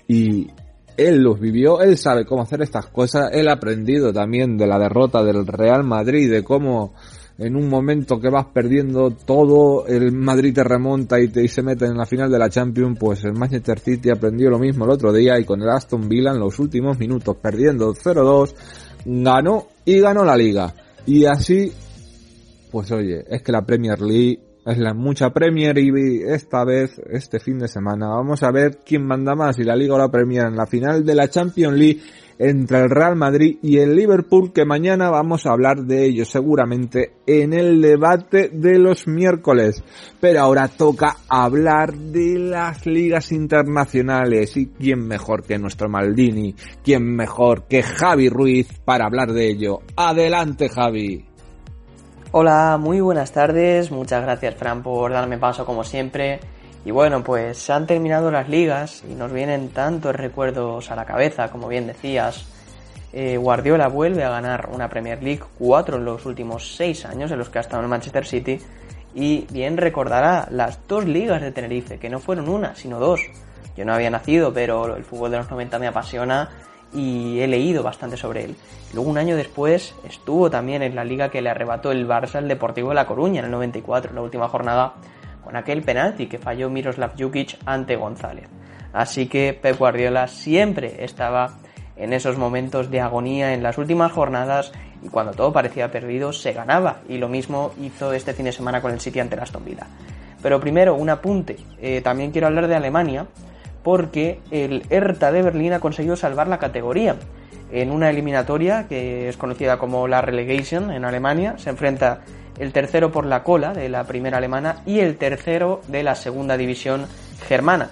Y, 0.09 0.49
él 0.97 1.23
los 1.23 1.38
vivió, 1.41 1.81
él 1.81 1.97
sabe 1.97 2.25
cómo 2.25 2.43
hacer 2.43 2.62
estas 2.62 2.87
cosas, 2.87 3.31
él 3.33 3.49
ha 3.49 3.55
aprendido 3.55 4.12
también 4.12 4.57
de 4.57 4.67
la 4.67 4.79
derrota 4.79 5.23
del 5.23 5.47
Real 5.47 5.85
Madrid, 5.85 6.31
de 6.31 6.43
cómo 6.43 6.95
en 7.38 7.55
un 7.55 7.69
momento 7.69 8.19
que 8.19 8.31
vas 8.31 8.47
perdiendo 8.47 9.11
todo, 9.11 9.87
el 9.87 10.12
Madrid 10.12 10.55
te 10.55 10.65
remonta 10.65 11.21
y, 11.21 11.29
te, 11.29 11.47
se 11.49 11.62
mete 11.62 11.85
en 11.85 11.97
la 11.97 12.07
final 12.07 12.31
de 12.31 12.38
la 12.38 12.49
Champions, 12.49 12.99
pues 12.99 13.25
el 13.25 13.35
Manchester 13.35 13.79
City 13.79 14.11
aprendió 14.11 14.49
lo 14.49 14.59
mismo 14.59 14.85
el 14.85 14.91
otro 14.91 15.12
día 15.12 15.38
y 15.38 15.45
con 15.45 15.61
el 15.61 15.69
Aston 15.69 16.09
Villa 16.09 16.31
en 16.31 16.41
los 16.41 16.59
últimos 16.59 16.99
minutos 16.99 17.37
perdiendo 17.37 17.93
0-2, 17.93 18.55
ganó 19.05 19.67
y 19.85 20.00
ganó 20.00 20.25
la 20.25 20.37
liga. 20.37 20.75
Y 21.05 21.26
así, 21.26 21.71
pues 22.71 22.91
oye, 22.91 23.25
es 23.29 23.43
que 23.43 23.53
la 23.53 23.67
Premier 23.67 24.00
League 24.00 24.41
es 24.66 24.78
la 24.78 24.94
mucha 24.94 25.30
Premier 25.30 25.78
y 25.78 26.23
esta 26.26 26.64
vez, 26.64 27.00
este 27.08 27.38
fin 27.38 27.58
de 27.58 27.68
semana, 27.68 28.08
vamos 28.08 28.42
a 28.42 28.50
ver 28.50 28.80
quién 28.85 29.06
manda 29.06 29.35
más, 29.35 29.58
y 29.58 29.62
la 29.62 29.76
Liga 29.76 29.94
o 29.94 29.99
la 29.99 30.11
Premier 30.11 30.46
en 30.46 30.56
la 30.56 30.66
final 30.66 31.04
de 31.04 31.14
la 31.14 31.28
Champions 31.28 31.78
League 31.78 32.00
entre 32.38 32.80
el 32.80 32.90
Real 32.90 33.16
Madrid 33.16 33.58
y 33.62 33.78
el 33.78 33.94
Liverpool, 33.94 34.52
que 34.52 34.64
mañana 34.64 35.08
vamos 35.08 35.46
a 35.46 35.52
hablar 35.52 35.85
de 35.85 36.04
ello 36.04 36.25
seguramente 36.25 37.12
en 37.26 37.52
el 37.52 37.80
debate 37.80 38.50
de 38.52 38.78
los 38.78 39.06
miércoles. 39.06 39.82
Pero 40.20 40.40
ahora 40.40 40.68
toca 40.68 41.16
hablar 41.28 41.94
de 41.94 42.38
las 42.38 42.85
ligas 42.87 43.32
internacionales 43.32 44.56
y 44.56 44.66
quién 44.66 45.06
mejor 45.06 45.44
que 45.44 45.58
nuestro 45.58 45.88
Maldini, 45.88 46.54
quién 46.85 47.04
mejor 47.04 47.66
que 47.68 47.82
Javi 47.82 48.28
Ruiz 48.28 48.68
para 48.85 49.06
hablar 49.06 49.32
de 49.32 49.49
ello. 49.49 49.78
Adelante 49.96 50.68
Javi. 50.68 51.36
Hola, 52.33 52.76
muy 52.76 53.00
buenas 53.00 53.30
tardes, 53.30 53.92
muchas 53.92 54.21
gracias 54.21 54.56
Fran 54.56 54.83
por 54.83 55.12
darme 55.12 55.38
paso 55.38 55.64
como 55.64 55.85
siempre. 55.85 56.40
Y 56.85 56.90
bueno, 56.90 57.23
pues 57.23 57.56
se 57.56 57.73
han 57.73 57.87
terminado 57.87 58.33
las 58.33 58.49
ligas 58.49 59.04
y 59.09 59.14
nos 59.14 59.33
vienen 59.33 59.68
tantos 59.68 60.14
recuerdos 60.14 60.90
a 60.90 60.97
la 60.97 61.04
cabeza, 61.04 61.49
como 61.52 61.68
bien 61.68 61.87
decías. 61.87 62.45
Eh, 63.12 63.37
Guardiola 63.37 63.87
vuelve 63.87 64.25
a 64.25 64.30
ganar 64.30 64.68
una 64.73 64.88
Premier 64.88 65.23
League, 65.23 65.45
cuatro 65.56 65.99
en 65.99 66.04
los 66.04 66.26
últimos 66.26 66.75
seis 66.75 67.06
años 67.06 67.30
en 67.30 67.38
los 67.38 67.49
que 67.49 67.59
ha 67.59 67.61
estado 67.61 67.85
en 67.85 67.90
Manchester 67.90 68.26
City. 68.26 68.59
Y 69.14 69.47
bien 69.52 69.76
recordará 69.76 70.49
las 70.50 70.80
dos 70.88 71.04
ligas 71.04 71.40
de 71.40 71.52
Tenerife, 71.52 71.99
que 71.99 72.11
no 72.11 72.18
fueron 72.18 72.49
una, 72.49 72.75
sino 72.75 72.99
dos. 72.99 73.21
Yo 73.76 73.85
no 73.85 73.95
había 73.95 74.11
nacido, 74.11 74.52
pero 74.52 74.97
el 74.97 75.04
fútbol 75.04 75.30
de 75.30 75.38
los 75.38 75.50
90 75.50 75.78
me 75.78 75.87
apasiona 75.87 76.50
y 76.97 77.41
he 77.41 77.47
leído 77.47 77.83
bastante 77.83 78.17
sobre 78.17 78.45
él. 78.45 78.57
Luego 78.95 79.11
un 79.11 79.19
año 79.19 79.37
después 79.37 79.95
estuvo 80.09 80.50
también 80.50 80.83
en 80.83 80.97
la 80.97 81.05
liga 81.05 81.29
que 81.29 81.43
le 81.43 81.50
arrebató 81.50 81.93
el 81.93 82.09
Barça 82.09 82.37
al 82.37 82.49
Deportivo 82.49 82.88
de 82.88 82.95
La 82.95 83.07
Coruña 83.07 83.41
en 83.41 83.45
el 83.45 83.50
94, 83.50 84.11
en 84.11 84.17
la 84.17 84.23
última 84.23 84.49
jornada, 84.49 84.95
con 85.45 85.55
aquel 85.55 85.83
penalti 85.83 86.26
que 86.26 86.38
falló 86.38 86.71
Miroslav 86.71 87.12
Jukic 87.17 87.59
ante 87.67 87.97
González. 87.97 88.49
Así 88.93 89.29
que 89.29 89.53
Pep 89.53 89.79
Guardiola 89.79 90.26
siempre 90.26 91.05
estaba 91.05 91.59
en 91.97 92.12
esos 92.12 92.38
momentos 92.38 92.91
de 92.91 93.00
agonía 93.00 93.53
en 93.53 93.62
las 93.62 93.79
últimas 93.79 94.12
jornadas 94.12 94.73
y 95.03 95.09
cuando 95.09 95.33
todo 95.33 95.53
parecía 95.53 95.91
perdido 95.91 96.33
se 96.33 96.53
ganaba 96.53 97.00
y 97.09 97.19
lo 97.19 97.29
mismo 97.29 97.73
hizo 97.81 98.12
este 98.12 98.33
fin 98.33 98.47
de 98.47 98.53
semana 98.53 98.81
con 98.81 98.93
el 98.93 99.00
City 99.00 99.21
ante 99.21 99.35
el 99.35 99.43
Aston. 99.43 99.65
Pero 100.43 100.61
primero 100.61 100.95
un 100.95 101.11
apunte, 101.11 101.57
eh, 101.81 102.00
también 102.00 102.31
quiero 102.31 102.47
hablar 102.47 102.69
de 102.69 102.76
Alemania 102.76 103.26
porque 103.87 104.40
el 104.50 104.83
Hertha 104.90 105.31
de 105.31 105.43
Berlín 105.43 105.73
ha 105.73 105.78
conseguido 105.78 106.16
salvar 106.16 106.49
la 106.49 106.59
categoría. 106.59 107.14
En 107.71 107.93
una 107.93 108.11
eliminatoria 108.11 108.88
que 108.88 109.28
es 109.28 109.37
conocida 109.37 109.78
como 109.78 110.09
la 110.09 110.21
Relegation 110.21 110.90
en 110.90 111.05
Alemania, 111.05 111.55
se 111.59 111.71
enfrenta 111.71 112.23
el 112.59 112.73
tercero 112.73 113.12
por 113.12 113.26
la 113.26 113.45
cola 113.45 113.75
de 113.75 113.88
la 113.88 114.02
primera 114.02 114.38
alemana 114.38 114.83
y 114.87 114.99
el 114.99 115.16
tercero 115.16 115.83
de 115.87 116.02
la 116.02 116.16
segunda 116.16 116.57
división 116.57 117.07
germana. 117.47 117.90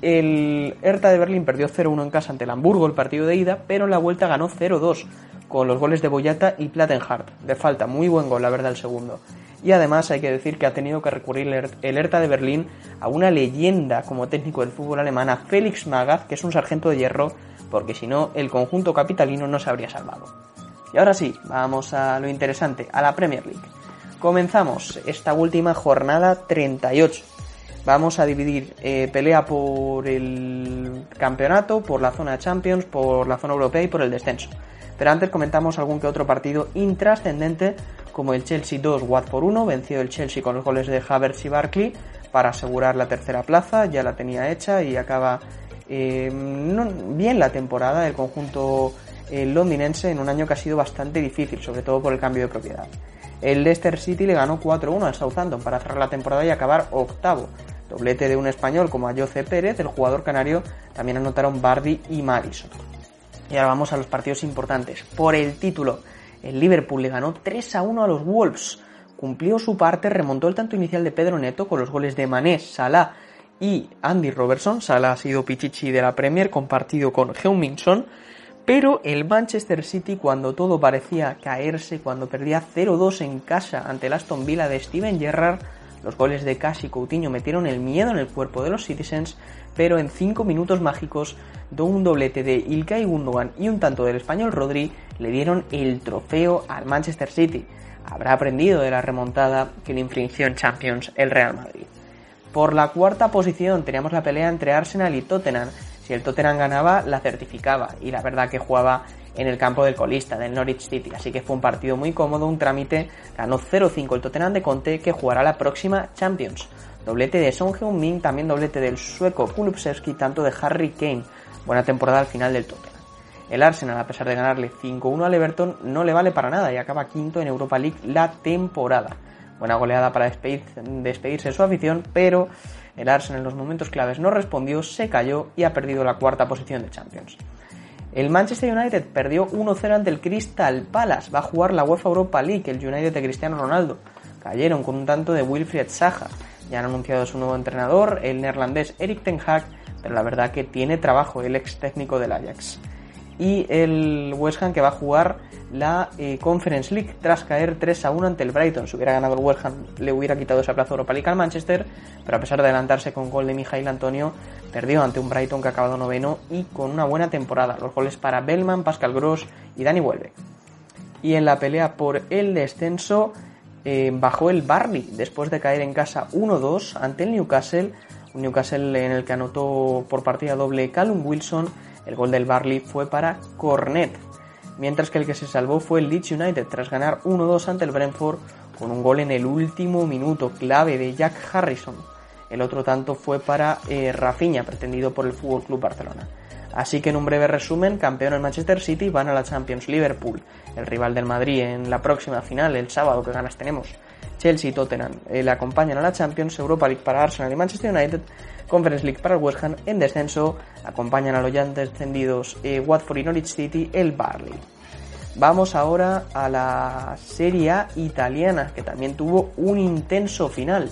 El 0.00 0.76
Hertha 0.80 1.10
de 1.10 1.18
Berlín 1.18 1.44
perdió 1.44 1.68
0-1 1.68 2.04
en 2.04 2.10
casa 2.10 2.30
ante 2.30 2.44
el 2.44 2.50
Hamburgo 2.50 2.86
el 2.86 2.92
partido 2.92 3.26
de 3.26 3.34
ida, 3.34 3.64
pero 3.66 3.86
en 3.86 3.90
la 3.90 3.98
vuelta 3.98 4.28
ganó 4.28 4.48
0-2 4.48 5.06
con 5.48 5.66
los 5.66 5.80
goles 5.80 6.02
de 6.02 6.06
Boyata 6.06 6.54
y 6.56 6.68
Plattenhardt. 6.68 7.28
De 7.44 7.56
falta, 7.56 7.88
muy 7.88 8.06
buen 8.06 8.28
gol, 8.28 8.42
la 8.42 8.50
verdad, 8.50 8.70
el 8.70 8.76
segundo 8.76 9.18
y 9.62 9.72
además 9.72 10.10
hay 10.10 10.20
que 10.20 10.30
decir 10.30 10.58
que 10.58 10.66
ha 10.66 10.74
tenido 10.74 11.02
que 11.02 11.10
recurrir 11.10 11.46
el 11.82 11.98
Hertha 11.98 12.20
de 12.20 12.28
Berlín 12.28 12.66
a 13.00 13.08
una 13.08 13.30
leyenda 13.30 14.02
como 14.02 14.28
técnico 14.28 14.62
del 14.62 14.72
fútbol 14.72 15.00
alemán, 15.00 15.30
a 15.30 15.36
Félix 15.36 15.86
Magath, 15.86 16.26
que 16.26 16.34
es 16.34 16.44
un 16.44 16.52
sargento 16.52 16.90
de 16.90 16.98
hierro, 16.98 17.32
porque 17.70 17.94
si 17.94 18.06
no 18.06 18.30
el 18.34 18.50
conjunto 18.50 18.92
capitalino 18.92 19.46
no 19.46 19.58
se 19.58 19.70
habría 19.70 19.88
salvado. 19.88 20.26
Y 20.92 20.98
ahora 20.98 21.14
sí, 21.14 21.34
vamos 21.44 21.94
a 21.94 22.20
lo 22.20 22.28
interesante, 22.28 22.88
a 22.92 23.00
la 23.00 23.14
Premier 23.14 23.46
League. 23.46 23.62
Comenzamos 24.18 25.00
esta 25.06 25.32
última 25.32 25.74
jornada 25.74 26.46
38. 26.46 27.24
Vamos 27.84 28.18
a 28.18 28.26
dividir 28.26 28.74
eh, 28.80 29.08
pelea 29.12 29.44
por 29.44 30.06
el 30.06 31.06
campeonato, 31.18 31.80
por 31.80 32.00
la 32.00 32.12
zona 32.12 32.38
Champions, 32.38 32.84
por 32.84 33.26
la 33.26 33.38
zona 33.38 33.54
europea 33.54 33.82
y 33.82 33.88
por 33.88 34.02
el 34.02 34.10
descenso. 34.10 34.50
Pero 34.98 35.10
antes 35.10 35.30
comentamos 35.30 35.78
algún 35.78 35.98
que 35.98 36.06
otro 36.06 36.26
partido 36.26 36.68
intrascendente 36.74 37.74
como 38.12 38.34
el 38.34 38.44
Chelsea 38.44 38.78
2, 38.80 39.02
Watford 39.02 39.44
1, 39.44 39.66
venció 39.66 40.00
el 40.00 40.08
Chelsea 40.08 40.42
con 40.42 40.54
los 40.54 40.64
goles 40.64 40.86
de 40.86 41.02
Havertz 41.06 41.44
y 41.44 41.48
Barkley 41.48 41.92
para 42.30 42.50
asegurar 42.50 42.96
la 42.96 43.08
tercera 43.08 43.42
plaza, 43.42 43.86
ya 43.86 44.02
la 44.02 44.14
tenía 44.14 44.50
hecha 44.50 44.82
y 44.82 44.96
acaba 44.96 45.40
eh, 45.88 46.30
bien 46.32 47.38
la 47.38 47.50
temporada 47.50 48.02
del 48.02 48.14
conjunto 48.14 48.92
eh, 49.30 49.46
londinense 49.46 50.10
en 50.10 50.18
un 50.18 50.28
año 50.28 50.46
que 50.46 50.52
ha 50.52 50.56
sido 50.56 50.76
bastante 50.76 51.20
difícil, 51.20 51.60
sobre 51.62 51.82
todo 51.82 52.00
por 52.00 52.12
el 52.12 52.18
cambio 52.18 52.42
de 52.42 52.48
propiedad. 52.48 52.86
El 53.40 53.64
Leicester 53.64 53.98
City 53.98 54.24
le 54.24 54.34
ganó 54.34 54.60
4-1 54.60 55.02
al 55.02 55.14
Southampton 55.14 55.60
para 55.60 55.80
cerrar 55.80 55.98
la 55.98 56.08
temporada 56.08 56.44
y 56.44 56.50
acabar 56.50 56.86
octavo. 56.92 57.48
Doblete 57.90 58.28
de 58.28 58.36
un 58.36 58.46
español 58.46 58.88
como 58.88 59.08
Ayoce 59.08 59.42
Pérez, 59.44 59.80
el 59.80 59.88
jugador 59.88 60.22
canario 60.22 60.62
también 60.94 61.18
anotaron 61.18 61.60
Bardi 61.60 62.00
y 62.08 62.22
Madison. 62.22 62.70
Y 63.50 63.56
ahora 63.56 63.68
vamos 63.68 63.92
a 63.92 63.96
los 63.96 64.06
partidos 64.06 64.44
importantes. 64.44 65.02
Por 65.16 65.34
el 65.34 65.58
título, 65.58 66.00
el 66.42 66.58
Liverpool 66.58 67.02
le 67.02 67.08
ganó 67.08 67.34
3 67.34 67.76
a 67.76 67.82
1 67.82 68.04
a 68.04 68.06
los 68.06 68.24
Wolves. 68.24 68.80
Cumplió 69.16 69.58
su 69.58 69.76
parte, 69.76 70.10
remontó 70.10 70.48
el 70.48 70.54
tanto 70.54 70.76
inicial 70.76 71.04
de 71.04 71.12
Pedro 71.12 71.38
Neto 71.38 71.68
con 71.68 71.78
los 71.78 71.90
goles 71.90 72.16
de 72.16 72.26
Mané, 72.26 72.58
Salah 72.58 73.12
y 73.60 73.88
Andy 74.02 74.30
Robertson. 74.32 74.82
Salah 74.82 75.12
ha 75.12 75.16
sido 75.16 75.44
Pichichi 75.44 75.92
de 75.92 76.02
la 76.02 76.16
Premier, 76.16 76.50
compartido 76.50 77.12
con 77.12 77.32
Heung-Min 77.32 77.76
Pero 78.64 79.00
el 79.04 79.24
Manchester 79.24 79.84
City, 79.84 80.16
cuando 80.16 80.54
todo 80.54 80.80
parecía 80.80 81.36
caerse, 81.40 82.00
cuando 82.00 82.26
perdía 82.26 82.62
0-2 82.74 83.20
en 83.20 83.38
casa 83.38 83.84
ante 83.88 84.08
el 84.08 84.14
Aston 84.14 84.44
Villa 84.44 84.68
de 84.68 84.80
Steven 84.80 85.20
Gerrard, 85.20 85.60
los 86.02 86.16
goles 86.16 86.44
de 86.44 86.58
Cash 86.58 86.86
y 86.86 86.88
Coutinho 86.88 87.30
metieron 87.30 87.68
el 87.68 87.78
miedo 87.78 88.10
en 88.10 88.18
el 88.18 88.26
cuerpo 88.26 88.64
de 88.64 88.70
los 88.70 88.84
Citizens, 88.84 89.36
pero 89.76 89.98
en 89.98 90.10
5 90.10 90.44
minutos 90.44 90.80
mágicos, 90.80 91.36
de 91.70 91.82
un 91.82 92.04
doblete 92.04 92.42
de 92.42 92.56
Ilkay 92.56 93.04
Gundogan 93.04 93.52
y 93.58 93.68
un 93.68 93.80
tanto 93.80 94.04
del 94.04 94.16
español 94.16 94.52
Rodri, 94.52 94.92
le 95.18 95.30
dieron 95.30 95.64
el 95.72 96.00
trofeo 96.00 96.64
al 96.68 96.84
Manchester 96.84 97.30
City. 97.30 97.64
Habrá 98.04 98.34
aprendido 98.34 98.82
de 98.82 98.90
la 98.90 99.00
remontada 99.00 99.70
que 99.84 99.94
le 99.94 100.00
infringió 100.00 100.46
en 100.46 100.54
Champions 100.54 101.12
el 101.14 101.30
Real 101.30 101.54
Madrid. 101.54 101.84
Por 102.52 102.74
la 102.74 102.88
cuarta 102.88 103.30
posición 103.30 103.82
teníamos 103.82 104.12
la 104.12 104.22
pelea 104.22 104.48
entre 104.48 104.72
Arsenal 104.72 105.14
y 105.14 105.22
Tottenham. 105.22 105.68
Si 106.04 106.12
el 106.12 106.22
Tottenham 106.22 106.58
ganaba, 106.58 107.02
la 107.02 107.20
certificaba 107.20 107.94
y 108.02 108.10
la 108.10 108.20
verdad 108.20 108.50
que 108.50 108.58
jugaba 108.58 109.04
en 109.34 109.46
el 109.46 109.56
campo 109.56 109.84
del 109.84 109.94
colista, 109.94 110.36
del 110.36 110.52
Norwich 110.52 110.88
City. 110.88 111.10
Así 111.14 111.32
que 111.32 111.40
fue 111.40 111.56
un 111.56 111.62
partido 111.62 111.96
muy 111.96 112.12
cómodo, 112.12 112.46
un 112.46 112.58
trámite. 112.58 113.08
Ganó 113.36 113.58
0-5 113.58 114.14
el 114.14 114.20
Tottenham 114.20 114.52
de 114.52 114.60
Conte, 114.60 115.00
que 115.00 115.12
jugará 115.12 115.42
la 115.42 115.56
próxima 115.56 116.10
Champions. 116.14 116.68
Doblete 117.04 117.38
de 117.38 117.52
Son 117.52 117.72
Heung-min, 117.74 118.20
también 118.20 118.46
doblete 118.46 118.80
del 118.80 118.96
sueco 118.96 119.48
Kulubsevski, 119.48 120.14
tanto 120.14 120.42
de 120.42 120.52
Harry 120.60 120.90
Kane. 120.90 121.24
Buena 121.66 121.82
temporada 121.82 122.20
al 122.20 122.26
final 122.26 122.52
del 122.52 122.66
Tottenham. 122.66 122.92
El 123.50 123.62
Arsenal, 123.62 123.98
a 123.98 124.06
pesar 124.06 124.28
de 124.28 124.34
ganarle 124.34 124.70
5-1 124.70 125.24
al 125.24 125.34
Everton, 125.34 125.76
no 125.82 126.04
le 126.04 126.12
vale 126.12 126.32
para 126.32 126.48
nada 126.48 126.72
y 126.72 126.76
acaba 126.76 127.08
quinto 127.08 127.40
en 127.40 127.48
Europa 127.48 127.78
League 127.78 127.98
la 128.04 128.30
temporada. 128.30 129.16
Buena 129.58 129.74
goleada 129.74 130.12
para 130.12 130.30
despedirse 130.30 131.48
de 131.48 131.54
su 131.54 131.62
afición, 131.62 132.02
pero 132.12 132.48
el 132.96 133.08
Arsenal 133.08 133.40
en 133.40 133.44
los 133.44 133.54
momentos 133.54 133.90
claves 133.90 134.18
no 134.18 134.30
respondió, 134.30 134.82
se 134.82 135.08
cayó 135.08 135.48
y 135.56 135.64
ha 135.64 135.72
perdido 135.72 136.02
la 136.04 136.14
cuarta 136.14 136.48
posición 136.48 136.82
de 136.82 136.90
Champions. 136.90 137.36
El 138.12 138.28
Manchester 138.28 138.76
United 138.76 139.04
perdió 139.06 139.46
1-0 139.48 139.94
ante 139.94 140.10
el 140.10 140.20
Crystal 140.20 140.82
Palace. 140.90 141.30
Va 141.30 141.38
a 141.38 141.42
jugar 141.42 141.72
la 141.72 141.84
UEFA 141.84 142.10
Europa 142.10 142.42
League, 142.42 142.70
el 142.70 142.76
United 142.76 143.12
de 143.12 143.22
Cristiano 143.22 143.56
Ronaldo. 143.56 143.98
Cayeron 144.42 144.82
con 144.82 144.96
un 144.96 145.06
tanto 145.06 145.32
de 145.32 145.42
Wilfried 145.42 145.88
Saja. 145.88 146.28
Ya 146.72 146.78
han 146.78 146.86
anunciado 146.86 147.26
su 147.26 147.36
nuevo 147.36 147.54
entrenador, 147.54 148.20
el 148.22 148.40
neerlandés 148.40 148.94
Erik 148.98 149.22
Ten 149.22 149.38
Hag, 149.46 149.64
pero 150.00 150.14
la 150.14 150.22
verdad 150.22 150.52
que 150.52 150.64
tiene 150.64 150.96
trabajo 150.96 151.42
el 151.42 151.54
ex 151.54 151.76
técnico 151.76 152.18
del 152.18 152.32
Ajax. 152.32 152.80
Y 153.38 153.66
el 153.68 154.34
West 154.38 154.62
Ham 154.62 154.72
que 154.72 154.80
va 154.80 154.88
a 154.88 154.92
jugar 154.92 155.36
la 155.70 156.08
eh, 156.16 156.38
Conference 156.40 156.94
League 156.94 157.14
tras 157.20 157.44
caer 157.44 157.76
3 157.78 158.06
a 158.06 158.10
1 158.10 158.26
ante 158.26 158.42
el 158.42 158.52
Brighton. 158.52 158.88
Si 158.88 158.96
hubiera 158.96 159.12
ganado 159.12 159.34
el 159.34 159.40
West 159.40 159.62
Ham 159.66 159.74
le 159.98 160.14
hubiera 160.14 160.34
quitado 160.34 160.62
esa 160.62 160.72
plaza 160.72 160.94
Europa 160.94 161.12
League 161.12 161.28
al 161.28 161.36
Manchester, 161.36 161.84
pero 162.24 162.38
a 162.38 162.40
pesar 162.40 162.62
de 162.62 162.68
adelantarse 162.68 163.12
con 163.12 163.28
gol 163.28 163.48
de 163.48 163.52
Mijail 163.52 163.86
Antonio, 163.86 164.32
perdió 164.72 165.02
ante 165.02 165.20
un 165.20 165.28
Brighton 165.28 165.60
que 165.60 165.68
ha 165.68 165.72
acabado 165.72 165.98
noveno 165.98 166.38
y 166.48 166.62
con 166.62 166.90
una 166.90 167.04
buena 167.04 167.28
temporada. 167.28 167.76
Los 167.78 167.94
goles 167.94 168.16
para 168.16 168.40
Bellman, 168.40 168.82
Pascal 168.82 169.12
Gross 169.12 169.46
y 169.76 169.84
Dani 169.84 170.00
Vuelve. 170.00 170.32
Y 171.22 171.34
en 171.34 171.44
la 171.44 171.58
pelea 171.58 171.98
por 171.98 172.22
el 172.30 172.54
descenso 172.54 173.34
eh, 173.84 174.10
bajó 174.14 174.50
el 174.50 174.62
Barley 174.62 175.08
después 175.12 175.50
de 175.50 175.60
caer 175.60 175.80
en 175.80 175.94
casa 175.94 176.28
1-2 176.32 176.96
ante 177.00 177.24
el 177.24 177.32
Newcastle. 177.32 177.92
Un 178.34 178.42
Newcastle 178.42 179.04
en 179.04 179.12
el 179.12 179.24
que 179.24 179.32
anotó 179.32 180.06
por 180.08 180.22
partida 180.22 180.54
doble 180.54 180.90
Callum 180.90 181.26
Wilson. 181.26 181.68
El 182.06 182.16
gol 182.16 182.30
del 182.30 182.44
Barley 182.44 182.80
fue 182.80 183.06
para 183.06 183.38
Cornet. 183.56 184.16
Mientras 184.78 185.10
que 185.10 185.18
el 185.18 185.26
que 185.26 185.34
se 185.34 185.46
salvó 185.46 185.80
fue 185.80 186.00
el 186.00 186.08
Leeds 186.08 186.32
United 186.32 186.66
tras 186.68 186.90
ganar 186.90 187.20
1-2 187.24 187.68
ante 187.68 187.84
el 187.84 187.90
Brentford 187.90 188.38
con 188.78 188.90
un 188.90 189.02
gol 189.02 189.20
en 189.20 189.30
el 189.30 189.44
último 189.44 190.06
minuto 190.06 190.50
clave 190.50 190.98
de 190.98 191.14
Jack 191.14 191.34
Harrison. 191.52 191.94
El 192.48 192.62
otro 192.62 192.82
tanto 192.82 193.14
fue 193.14 193.38
para 193.38 193.78
eh, 193.88 194.12
Rafinha, 194.12 194.64
pretendido 194.64 195.12
por 195.12 195.26
el 195.26 195.32
Fútbol 195.32 195.62
Club 195.62 195.80
Barcelona. 195.80 196.28
Así 196.72 197.00
que 197.00 197.10
en 197.10 197.16
un 197.16 197.24
breve 197.24 197.46
resumen, 197.46 197.98
campeón 197.98 198.34
el 198.34 198.40
Manchester 198.40 198.80
City 198.80 199.10
van 199.10 199.28
a 199.28 199.34
la 199.34 199.42
Champions 199.42 199.88
Liverpool, 199.88 200.40
el 200.76 200.86
rival 200.86 201.14
del 201.14 201.26
Madrid 201.26 201.60
en 201.60 201.90
la 201.90 202.00
próxima 202.00 202.40
final, 202.40 202.76
el 202.76 202.90
sábado, 202.90 203.22
que 203.22 203.32
ganas 203.32 203.56
tenemos. 203.56 203.88
Chelsea 204.38 204.70
y 204.70 204.72
Tottenham 204.72 205.12
eh, 205.30 205.42
le 205.42 205.50
acompañan 205.50 205.98
a 205.98 206.00
la 206.00 206.12
Champions, 206.12 206.58
Europa 206.58 206.88
League 206.88 207.02
para 207.04 207.22
Arsenal 207.22 207.52
y 207.52 207.56
Manchester 207.56 207.94
United, 207.94 208.20
Conference 208.66 209.04
League 209.04 209.20
para 209.20 209.36
el 209.36 209.42
West 209.42 209.62
Ham 209.62 209.76
en 209.86 209.98
descenso, 209.98 210.56
acompañan 210.84 211.34
a 211.34 211.42
los 211.42 211.52
ya 211.52 211.64
descendidos 211.64 212.56
eh, 212.62 212.80
Watford 212.80 213.18
y 213.18 213.22
Norwich 213.24 213.54
City, 213.54 213.90
el 213.92 214.12
Barley. 214.12 214.54
Vamos 215.36 215.74
ahora 215.74 216.24
a 216.34 216.48
la 216.48 217.16
Serie 217.16 217.72
italiana, 217.96 218.72
que 218.74 218.82
también 218.82 219.14
tuvo 219.14 219.52
un 219.56 219.78
intenso 219.78 220.48
final. 220.48 220.90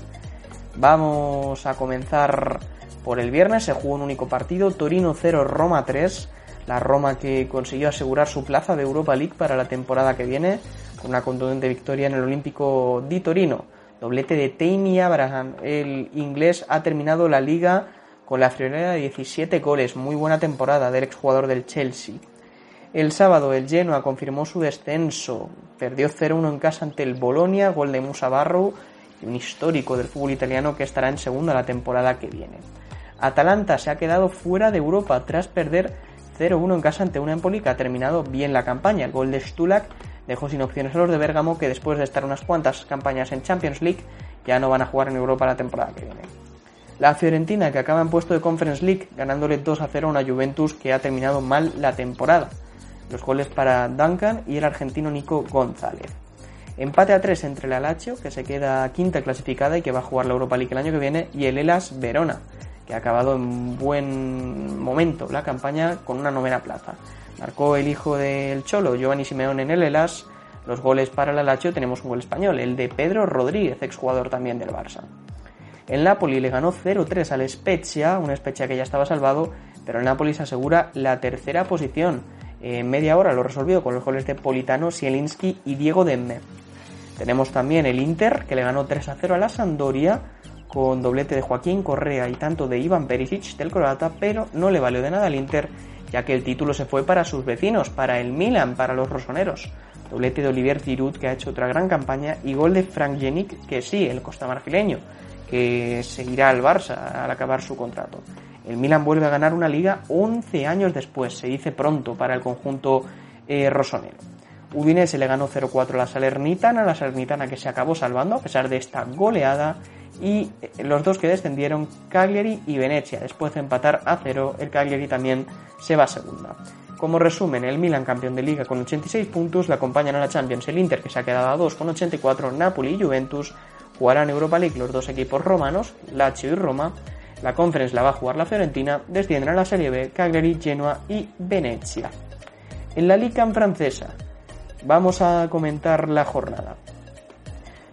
Vamos 0.76 1.66
a 1.66 1.74
comenzar 1.74 2.60
por 3.04 3.20
el 3.20 3.30
viernes, 3.30 3.64
se 3.64 3.72
jugó 3.72 3.94
un 3.94 4.02
único 4.02 4.28
partido, 4.28 4.70
Torino 4.70 5.14
0, 5.14 5.44
Roma 5.44 5.84
3. 5.84 6.28
La 6.66 6.78
Roma 6.78 7.18
que 7.18 7.48
consiguió 7.48 7.88
asegurar 7.88 8.28
su 8.28 8.44
plaza 8.44 8.76
de 8.76 8.82
Europa 8.82 9.16
League 9.16 9.34
para 9.36 9.56
la 9.56 9.66
temporada 9.66 10.16
que 10.16 10.24
viene, 10.24 10.60
con 11.00 11.10
una 11.10 11.22
contundente 11.22 11.68
victoria 11.68 12.06
en 12.06 12.14
el 12.14 12.22
Olímpico 12.22 13.02
di 13.08 13.20
Torino. 13.20 13.64
Doblete 14.00 14.34
de 14.34 14.50
Tammy 14.50 15.00
Abraham. 15.00 15.56
El 15.62 16.10
inglés 16.14 16.64
ha 16.68 16.82
terminado 16.82 17.28
la 17.28 17.40
liga 17.40 17.88
con 18.24 18.40
la 18.40 18.50
friolera 18.50 18.92
de 18.92 19.00
17 19.00 19.58
goles. 19.58 19.96
Muy 19.96 20.14
buena 20.14 20.38
temporada 20.38 20.90
del 20.90 21.04
exjugador 21.04 21.46
del 21.46 21.66
Chelsea. 21.66 22.14
El 22.92 23.12
sábado 23.12 23.52
el 23.52 23.68
Genoa 23.68 24.02
confirmó 24.02 24.46
su 24.46 24.60
descenso. 24.60 25.50
Perdió 25.78 26.08
0-1 26.08 26.48
en 26.48 26.58
casa 26.58 26.84
ante 26.84 27.02
el 27.02 27.14
Bolonia, 27.14 27.70
gol 27.70 27.92
de 27.92 28.00
Musa 28.00 28.28
Barrow, 28.28 28.72
un 29.22 29.36
histórico 29.36 29.96
del 29.96 30.06
fútbol 30.06 30.30
italiano 30.32 30.76
que 30.76 30.84
estará 30.84 31.08
en 31.08 31.18
segunda 31.18 31.54
la 31.54 31.66
temporada 31.66 32.18
que 32.18 32.28
viene. 32.28 32.58
Atalanta 33.20 33.78
se 33.78 33.90
ha 33.90 33.96
quedado 33.96 34.28
fuera 34.28 34.70
de 34.70 34.78
Europa 34.78 35.24
tras 35.26 35.48
perder 35.48 35.92
0-1 36.38 36.74
en 36.74 36.80
casa 36.80 37.02
ante 37.02 37.20
una 37.20 37.32
Empoli 37.32 37.60
que 37.60 37.68
ha 37.68 37.76
terminado 37.76 38.22
bien 38.22 38.52
la 38.52 38.64
campaña. 38.64 39.04
El 39.04 39.12
gol 39.12 39.30
de 39.30 39.40
Stulak 39.40 39.84
dejó 40.26 40.48
sin 40.48 40.62
opciones 40.62 40.94
a 40.94 40.98
los 40.98 41.10
de 41.10 41.18
Bergamo 41.18 41.58
que 41.58 41.68
después 41.68 41.98
de 41.98 42.04
estar 42.04 42.24
unas 42.24 42.40
cuantas 42.42 42.86
campañas 42.86 43.32
en 43.32 43.42
Champions 43.42 43.82
League 43.82 44.00
ya 44.46 44.58
no 44.58 44.70
van 44.70 44.82
a 44.82 44.86
jugar 44.86 45.08
en 45.08 45.16
Europa 45.16 45.46
la 45.46 45.56
temporada 45.56 45.92
que 45.94 46.06
viene. 46.06 46.20
La 46.98 47.14
Fiorentina 47.14 47.70
que 47.70 47.78
acaba 47.78 48.00
en 48.00 48.08
puesto 48.08 48.34
de 48.34 48.40
Conference 48.40 48.84
League 48.84 49.08
ganándole 49.16 49.58
2 49.58 49.80
0 49.90 50.06
a 50.06 50.10
una 50.10 50.24
Juventus 50.24 50.74
que 50.74 50.92
ha 50.92 50.98
terminado 50.98 51.40
mal 51.40 51.72
la 51.78 51.92
temporada. 51.92 52.48
Los 53.10 53.22
goles 53.22 53.48
para 53.48 53.88
Duncan 53.88 54.42
y 54.46 54.56
el 54.56 54.64
argentino 54.64 55.10
Nico 55.10 55.44
González. 55.50 56.10
Empate 56.76 57.12
a 57.12 57.20
3 57.20 57.44
entre 57.44 57.68
la 57.68 57.80
Lazio, 57.80 58.16
que 58.16 58.30
se 58.30 58.44
queda 58.44 58.90
quinta 58.92 59.20
clasificada 59.20 59.76
y 59.76 59.82
que 59.82 59.92
va 59.92 59.98
a 59.98 60.02
jugar 60.02 60.26
la 60.26 60.32
Europa 60.32 60.56
League 60.56 60.72
el 60.72 60.78
año 60.78 60.92
que 60.92 60.98
viene, 60.98 61.28
y 61.34 61.46
el 61.46 61.58
Elas 61.58 62.00
Verona, 62.00 62.38
que 62.90 62.94
ha 62.94 62.98
acabado 62.98 63.36
en 63.36 63.78
buen 63.78 64.82
momento 64.82 65.28
la 65.30 65.44
campaña 65.44 65.98
con 66.04 66.18
una 66.18 66.32
novena 66.32 66.58
plaza. 66.58 66.94
Marcó 67.38 67.76
el 67.76 67.86
hijo 67.86 68.16
del 68.16 68.64
Cholo, 68.64 68.96
Giovanni 68.96 69.24
Simeone 69.24 69.62
en 69.62 69.70
el 69.70 69.84
Elas. 69.84 70.26
Los 70.66 70.80
goles 70.80 71.08
para 71.08 71.32
la 71.32 71.44
Lazio 71.44 71.72
tenemos 71.72 72.02
un 72.02 72.08
gol 72.08 72.18
español, 72.18 72.58
el 72.58 72.74
de 72.74 72.88
Pedro 72.88 73.26
Rodríguez, 73.26 73.80
exjugador 73.80 74.28
también 74.28 74.58
del 74.58 74.70
Barça. 74.70 75.02
El 75.86 76.02
Napoli 76.02 76.40
le 76.40 76.50
ganó 76.50 76.72
0-3 76.72 77.30
al 77.30 77.48
Spezia, 77.48 78.18
un 78.18 78.36
Spezia 78.36 78.66
que 78.66 78.76
ya 78.76 78.82
estaba 78.82 79.06
salvado, 79.06 79.52
pero 79.86 80.00
el 80.00 80.04
Napoli 80.04 80.34
se 80.34 80.42
asegura 80.42 80.90
la 80.94 81.20
tercera 81.20 81.62
posición. 81.64 82.22
En 82.60 82.90
media 82.90 83.16
hora 83.16 83.32
lo 83.32 83.44
resolvió 83.44 83.84
con 83.84 83.94
los 83.94 84.04
goles 84.04 84.26
de 84.26 84.34
Politano, 84.34 84.90
Sielinski 84.90 85.60
y 85.64 85.76
Diego 85.76 86.04
Demme. 86.04 86.40
Tenemos 87.16 87.50
también 87.50 87.86
el 87.86 88.00
Inter, 88.00 88.46
que 88.48 88.56
le 88.56 88.64
ganó 88.64 88.88
3-0 88.88 89.32
a 89.32 89.38
la 89.38 89.48
Sampdoria, 89.48 90.22
con 90.72 91.02
doblete 91.02 91.34
de 91.34 91.42
Joaquín 91.42 91.82
Correa 91.82 92.28
y 92.28 92.34
tanto 92.34 92.68
de 92.68 92.78
Ivan 92.78 93.06
Perisic 93.06 93.56
del 93.56 93.72
croata, 93.72 94.12
pero 94.20 94.46
no 94.52 94.70
le 94.70 94.78
valió 94.80 95.02
de 95.02 95.10
nada 95.10 95.26
al 95.26 95.34
Inter, 95.34 95.68
ya 96.12 96.24
que 96.24 96.32
el 96.32 96.44
título 96.44 96.72
se 96.72 96.84
fue 96.84 97.04
para 97.04 97.24
sus 97.24 97.44
vecinos, 97.44 97.90
para 97.90 98.20
el 98.20 98.32
Milan, 98.32 98.76
para 98.76 98.94
los 98.94 99.10
rosoneros. 99.10 99.70
Doblete 100.10 100.42
de 100.42 100.48
Olivier 100.48 100.80
Giroud, 100.80 101.16
que 101.16 101.28
ha 101.28 101.32
hecho 101.32 101.50
otra 101.50 101.66
gran 101.66 101.88
campaña, 101.88 102.36
y 102.44 102.54
gol 102.54 102.74
de 102.74 102.84
Frank 102.84 103.18
Jenic, 103.18 103.66
que 103.66 103.82
sí, 103.82 104.06
el 104.06 104.22
costamarfileño, 104.22 104.98
que 105.48 106.02
seguirá 106.04 106.50
al 106.50 106.62
Barça 106.62 107.24
al 107.24 107.30
acabar 107.30 107.60
su 107.60 107.76
contrato. 107.76 108.20
El 108.68 108.76
Milan 108.76 109.04
vuelve 109.04 109.26
a 109.26 109.30
ganar 109.30 109.52
una 109.52 109.68
liga 109.68 110.02
11 110.08 110.66
años 110.66 110.94
después, 110.94 111.36
se 111.36 111.48
dice 111.48 111.72
pronto 111.72 112.14
para 112.14 112.34
el 112.34 112.40
conjunto 112.40 113.04
eh, 113.48 113.68
rosonero. 113.70 114.16
Udinese 114.72 115.18
le 115.18 115.26
ganó 115.26 115.48
0-4 115.48 115.94
a 115.94 115.96
la 115.96 116.06
Salernitana, 116.06 116.84
la 116.84 116.94
Salernitana 116.94 117.48
que 117.48 117.56
se 117.56 117.68
acabó 117.68 117.96
salvando 117.96 118.36
a 118.36 118.40
pesar 118.40 118.68
de 118.68 118.76
esta 118.76 119.02
goleada 119.02 119.78
y 120.20 120.50
los 120.82 121.02
dos 121.02 121.18
que 121.18 121.28
descendieron, 121.28 121.88
Cagliari 122.08 122.60
y 122.66 122.78
Venecia. 122.78 123.20
Después 123.20 123.54
de 123.54 123.60
empatar 123.60 124.02
a 124.04 124.16
cero, 124.16 124.54
el 124.58 124.70
Cagliari 124.70 125.08
también 125.08 125.46
se 125.80 125.96
va 125.96 126.04
a 126.04 126.08
segunda. 126.08 126.56
Como 126.98 127.18
resumen, 127.18 127.64
el 127.64 127.78
Milan 127.78 128.04
campeón 128.04 128.36
de 128.36 128.42
liga 128.42 128.66
con 128.66 128.80
86 128.80 129.26
puntos, 129.28 129.68
le 129.68 129.74
acompañan 129.74 130.16
a 130.16 130.20
la 130.20 130.28
Champions 130.28 130.68
el 130.68 130.78
Inter 130.78 131.02
que 131.02 131.08
se 131.08 131.18
ha 131.18 131.22
quedado 131.22 131.48
a 131.48 131.56
2 131.56 131.74
con 131.74 131.88
84, 131.88 132.52
Napoli 132.52 132.94
y 132.94 133.02
Juventus 133.02 133.54
jugarán 133.98 134.30
Europa 134.30 134.58
League 134.58 134.78
los 134.78 134.92
dos 134.92 135.08
equipos 135.08 135.44
romanos, 135.44 135.94
Lazio 136.14 136.52
y 136.52 136.54
Roma. 136.54 136.92
La 137.42 137.54
Conference 137.54 137.94
la 137.94 138.02
va 138.02 138.10
a 138.10 138.14
jugar 138.14 138.36
la 138.36 138.46
Fiorentina, 138.46 139.00
descienden 139.08 139.50
a 139.50 139.54
la 139.54 139.64
Serie 139.64 139.88
B, 139.88 140.10
Cagliari, 140.10 140.58
Genoa 140.60 141.00
y 141.08 141.28
Venecia. 141.38 142.10
En 142.96 143.08
la 143.08 143.16
Liga 143.16 143.46
francesa, 143.46 144.08
vamos 144.84 145.22
a 145.22 145.48
comentar 145.50 146.08
la 146.08 146.24
jornada. 146.24 146.76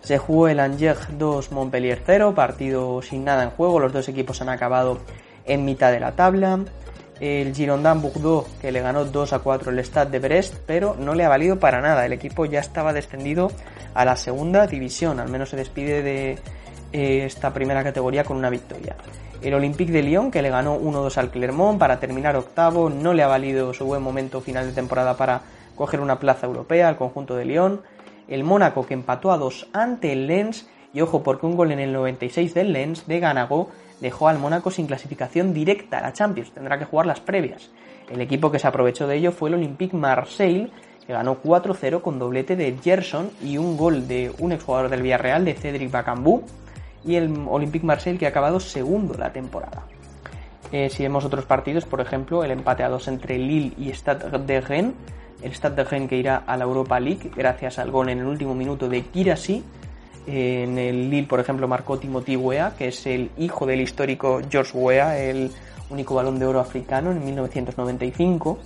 Se 0.08 0.18
jugó 0.18 0.48
el 0.48 0.62
Angers 0.62 1.06
2 1.20 1.52
Montpellier 1.52 2.02
0, 2.06 2.34
partido 2.34 3.02
sin 3.02 3.26
nada 3.26 3.44
en 3.44 3.50
juego, 3.50 3.78
los 3.78 3.92
dos 3.92 4.08
equipos 4.08 4.42
han 4.42 4.48
acabado 4.48 5.00
en 5.44 5.66
mitad 5.66 5.92
de 5.92 6.00
la 6.00 6.14
tabla. 6.14 6.62
El 7.20 7.54
Girondin 7.54 8.02
Bordeaux 8.02 8.48
que 8.62 8.72
le 8.72 8.80
ganó 8.80 9.04
2 9.04 9.34
a 9.34 9.40
4 9.40 9.70
el 9.70 9.80
Stade 9.80 10.12
de 10.12 10.20
Brest, 10.20 10.56
pero 10.66 10.96
no 10.98 11.14
le 11.14 11.26
ha 11.26 11.28
valido 11.28 11.60
para 11.60 11.82
nada. 11.82 12.06
El 12.06 12.14
equipo 12.14 12.46
ya 12.46 12.62
estaba 12.62 12.94
descendido 12.94 13.52
a 13.94 14.06
la 14.06 14.16
segunda 14.16 14.66
división, 14.66 15.20
al 15.20 15.28
menos 15.28 15.50
se 15.50 15.58
despide 15.58 16.02
de 16.02 16.38
eh, 16.94 17.26
esta 17.26 17.54
primera 17.54 17.84
categoría 17.84 18.24
con 18.24 18.38
una 18.38 18.50
victoria. 18.50 18.96
El 19.42 19.56
Olympique 19.56 19.92
de 19.92 20.04
Lyon 20.04 20.32
que 20.32 20.42
le 20.42 20.50
ganó 20.50 20.80
1-2 20.80 21.18
al 21.18 21.32
Clermont 21.32 21.78
para 21.78 22.00
terminar 22.00 22.38
octavo, 22.38 22.90
no 22.90 23.14
le 23.14 23.24
ha 23.24 23.28
valido 23.28 23.74
su 23.74 23.84
buen 23.84 24.04
momento 24.04 24.40
final 24.40 24.68
de 24.68 24.72
temporada 24.72 25.18
para 25.18 25.42
coger 25.76 26.00
una 26.00 26.18
plaza 26.18 26.48
europea 26.48 26.88
al 26.88 26.96
conjunto 26.96 27.36
de 27.36 27.44
Lyon 27.44 27.82
el 28.28 28.44
Mónaco 28.44 28.86
que 28.86 28.94
empató 28.94 29.32
a 29.32 29.38
2 29.38 29.70
ante 29.74 30.12
el 30.12 30.28
Lens 30.28 30.70
y 30.94 31.02
ojo 31.02 31.24
porque 31.24 31.46
un 31.46 31.56
gol 31.56 31.72
en 31.72 31.80
el 31.80 31.94
96 31.94 32.54
del 32.54 32.74
Lens 32.74 33.08
de 33.08 33.20
Ganago 33.20 33.70
dejó 34.02 34.28
al 34.28 34.40
Mónaco 34.40 34.72
sin 34.72 34.88
clasificación 34.88 35.54
directa 35.54 36.00
a 36.00 36.02
la 36.02 36.14
Champions, 36.14 36.52
tendrá 36.52 36.78
que 36.78 36.86
jugar 36.86 37.06
las 37.06 37.20
previas. 37.20 37.70
El 38.10 38.22
equipo 38.22 38.52
que 38.52 38.60
se 38.60 38.68
aprovechó 38.68 39.08
de 39.08 39.18
ello 39.18 39.32
fue 39.32 39.50
el 39.50 39.56
Olympique 39.56 39.96
Marseille, 39.96 40.72
que 41.06 41.14
ganó 41.14 41.42
4-0 41.42 42.02
con 42.02 42.20
doblete 42.20 42.56
de 42.56 42.78
Gerson 42.82 43.32
y 43.42 43.58
un 43.58 43.78
gol 43.78 44.08
de 44.08 44.32
un 44.40 44.52
exjugador 44.52 44.90
del 44.90 45.02
Villarreal, 45.02 45.46
de 45.46 45.54
Cédric 45.54 45.92
Bacambú, 45.92 46.44
y 47.06 47.16
el 47.16 47.34
Olympique 47.48 47.86
Marseille 47.86 48.18
que 48.18 48.26
ha 48.26 48.30
acabado 48.30 48.60
segundo 48.60 49.14
la 49.14 49.32
temporada. 49.32 49.84
Eh, 50.72 50.90
si 50.90 51.04
vemos 51.04 51.24
otros 51.24 51.46
partidos, 51.46 51.86
por 51.86 52.02
ejemplo, 52.02 52.44
el 52.44 52.52
empate 52.52 52.84
a 52.84 52.90
dos 52.90 53.08
entre 53.08 53.38
Lille 53.38 53.74
y 53.78 53.90
Stade 53.92 54.38
de 54.40 54.62
Rennes, 54.62 54.94
el 55.42 55.52
Stade 55.54 55.76
de 55.76 55.84
Rennes 55.84 56.10
que 56.10 56.18
irá 56.18 56.44
a 56.46 56.58
la 56.58 56.64
Europa 56.64 57.00
League 57.00 57.32
gracias 57.36 57.80
al 57.80 57.92
gol 57.92 58.10
en 58.10 58.20
el 58.20 58.26
último 58.26 58.56
minuto 58.56 58.90
de 58.90 59.04
Kirasi. 59.04 59.64
En 60.26 60.78
el 60.78 61.10
Lille, 61.10 61.28
por 61.28 61.40
ejemplo, 61.40 61.68
marcó 61.68 61.98
Timothy 61.98 62.36
Weah, 62.36 62.76
que 62.76 62.90
es 62.90 63.06
el 63.06 63.32
hijo 63.38 63.66
del 63.66 63.82
histórico 63.82 64.42
George 64.50 64.78
Weah, 64.78 65.18
el 65.18 65.52
único 65.90 66.16
balón 66.16 66.38
de 66.38 66.46
oro 66.46 66.60
africano 66.60 67.12
en 67.12 67.24
1995. 67.24 68.60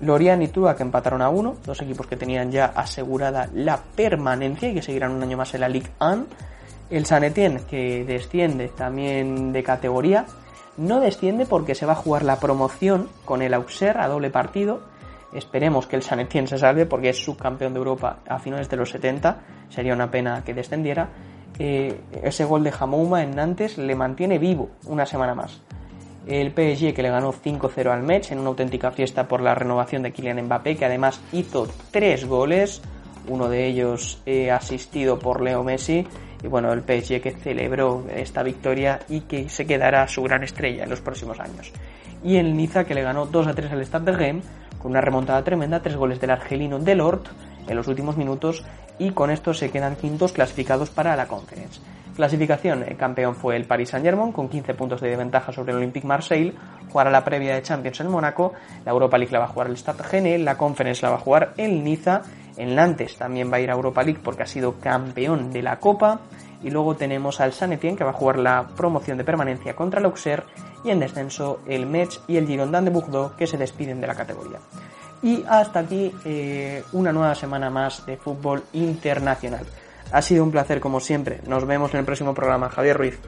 Lorient 0.00 0.42
y 0.42 0.48
Tua 0.48 0.76
que 0.76 0.82
empataron 0.82 1.20
a 1.20 1.28
uno, 1.28 1.56
dos 1.66 1.82
equipos 1.82 2.06
que 2.06 2.16
tenían 2.16 2.50
ya 2.50 2.66
asegurada 2.66 3.50
la 3.52 3.78
permanencia 3.94 4.70
y 4.70 4.74
que 4.74 4.82
seguirán 4.82 5.12
un 5.12 5.22
año 5.22 5.36
más 5.36 5.52
en 5.54 5.60
la 5.60 5.68
Ligue 5.68 5.90
1. 6.00 6.24
El 6.88 7.06
San 7.06 7.22
Etienne 7.24 7.60
que 7.68 8.04
desciende 8.04 8.68
también 8.68 9.52
de 9.52 9.62
categoría, 9.62 10.26
no 10.76 11.00
desciende 11.00 11.44
porque 11.44 11.74
se 11.74 11.86
va 11.86 11.92
a 11.92 11.96
jugar 11.96 12.22
la 12.22 12.40
promoción 12.40 13.08
con 13.24 13.42
el 13.42 13.52
Auxerre 13.52 14.00
a 14.00 14.08
doble 14.08 14.30
partido. 14.30 14.80
Esperemos 15.32 15.86
que 15.86 15.96
el 15.96 16.02
San 16.02 16.20
Etienne 16.20 16.48
se 16.48 16.58
salve 16.58 16.86
porque 16.86 17.10
es 17.10 17.22
subcampeón 17.22 17.72
de 17.72 17.78
Europa 17.78 18.20
a 18.28 18.38
finales 18.38 18.68
de 18.68 18.76
los 18.76 18.90
70. 18.90 19.40
Sería 19.68 19.94
una 19.94 20.10
pena 20.10 20.42
que 20.44 20.54
descendiera. 20.54 21.08
Eh, 21.58 22.00
ese 22.22 22.44
gol 22.44 22.64
de 22.64 22.72
Jamouma 22.72 23.22
en 23.22 23.32
Nantes 23.32 23.78
le 23.78 23.94
mantiene 23.94 24.38
vivo 24.38 24.70
una 24.86 25.06
semana 25.06 25.34
más. 25.34 25.60
El 26.26 26.50
PSG 26.50 26.94
que 26.94 27.02
le 27.02 27.10
ganó 27.10 27.32
5-0 27.32 27.90
al 27.90 28.02
Metz 28.02 28.32
en 28.32 28.38
una 28.38 28.48
auténtica 28.48 28.90
fiesta 28.90 29.26
por 29.26 29.40
la 29.40 29.54
renovación 29.54 30.02
de 30.02 30.12
Kylian 30.12 30.44
Mbappé, 30.44 30.76
que 30.76 30.84
además 30.84 31.20
hizo 31.32 31.66
tres 31.90 32.26
goles, 32.26 32.82
uno 33.28 33.48
de 33.48 33.66
ellos 33.66 34.20
eh, 34.26 34.50
asistido 34.50 35.18
por 35.18 35.40
Leo 35.40 35.62
Messi 35.62 36.06
y 36.42 36.46
bueno, 36.46 36.72
el 36.72 36.80
PSG 36.80 37.20
que 37.20 37.32
celebró 37.32 38.04
esta 38.14 38.42
victoria 38.42 39.00
y 39.08 39.22
que 39.22 39.48
se 39.48 39.66
quedará 39.66 40.06
su 40.08 40.22
gran 40.22 40.42
estrella 40.42 40.84
en 40.84 40.90
los 40.90 41.00
próximos 41.00 41.38
años. 41.38 41.72
Y 42.22 42.36
el 42.36 42.56
Niza 42.56 42.84
que 42.84 42.94
le 42.94 43.02
ganó 43.02 43.26
2 43.26 43.46
a 43.46 43.54
3 43.54 43.72
al 43.72 43.84
Stade 43.84 44.12
de 44.12 44.12
Reims 44.12 44.44
con 44.80 44.90
una 44.92 45.00
remontada 45.00 45.44
tremenda, 45.44 45.80
tres 45.80 45.96
goles 45.96 46.20
del 46.20 46.30
argelino 46.30 46.78
Delort 46.78 47.28
en 47.68 47.76
los 47.76 47.86
últimos 47.86 48.16
minutos 48.16 48.64
y 48.98 49.10
con 49.12 49.30
esto 49.30 49.54
se 49.54 49.70
quedan 49.70 49.96
quintos 49.96 50.32
clasificados 50.32 50.90
para 50.90 51.14
la 51.16 51.26
Conference. 51.26 51.80
Clasificación, 52.16 52.82
el 52.82 52.96
campeón 52.96 53.34
fue 53.34 53.56
el 53.56 53.64
Paris 53.64 53.90
Saint-Germain 53.90 54.32
con 54.32 54.48
15 54.48 54.74
puntos 54.74 55.00
de 55.00 55.16
ventaja 55.16 55.52
sobre 55.52 55.72
el 55.72 55.78
Olympique 55.78 56.06
Marseille, 56.06 56.54
jugará 56.90 57.10
la 57.10 57.24
previa 57.24 57.54
de 57.54 57.62
Champions 57.62 58.00
en 58.00 58.08
Mónaco, 58.08 58.52
la 58.84 58.90
Europa 58.90 59.16
League 59.16 59.32
la 59.32 59.38
va 59.38 59.44
a 59.44 59.48
jugar 59.48 59.68
el 59.68 59.76
Stade 59.76 60.02
Rennais, 60.02 60.40
la 60.40 60.58
Conference 60.58 61.02
la 61.02 61.10
va 61.10 61.16
a 61.16 61.20
jugar 61.20 61.54
el 61.56 61.82
Niza 61.84 62.22
en 62.60 62.74
Nantes 62.74 63.16
también 63.16 63.50
va 63.50 63.56
a 63.56 63.60
ir 63.60 63.70
a 63.70 63.72
Europa 63.72 64.02
League 64.02 64.20
porque 64.22 64.42
ha 64.42 64.46
sido 64.46 64.78
campeón 64.78 65.50
de 65.50 65.62
la 65.62 65.78
Copa. 65.78 66.20
Y 66.62 66.70
luego 66.70 66.94
tenemos 66.94 67.40
al 67.40 67.54
San 67.54 67.72
Etienne 67.72 67.96
que 67.96 68.04
va 68.04 68.10
a 68.10 68.12
jugar 68.12 68.38
la 68.38 68.68
promoción 68.76 69.16
de 69.16 69.24
permanencia 69.24 69.74
contra 69.74 69.98
el 69.98 70.04
Auxerre 70.04 70.44
y 70.84 70.90
en 70.90 71.00
descenso 71.00 71.60
el 71.66 71.86
Metz 71.86 72.20
y 72.28 72.36
el 72.36 72.46
Girondin 72.46 72.84
de 72.84 72.90
Bordeaux 72.90 73.34
que 73.36 73.46
se 73.46 73.56
despiden 73.56 74.00
de 74.00 74.06
la 74.06 74.14
categoría. 74.14 74.58
Y 75.22 75.44
hasta 75.48 75.80
aquí 75.80 76.12
eh, 76.24 76.82
una 76.92 77.12
nueva 77.12 77.34
semana 77.34 77.68
más 77.68 78.06
de 78.06 78.16
fútbol 78.16 78.62
internacional. 78.72 79.66
Ha 80.12 80.22
sido 80.22 80.42
un 80.44 80.50
placer 80.50 80.80
como 80.80 80.98
siempre. 80.98 81.40
Nos 81.46 81.66
vemos 81.66 81.92
en 81.92 82.00
el 82.00 82.06
próximo 82.06 82.34
programa. 82.34 82.68
Javier 82.70 82.96
Ruiz. 82.96 83.18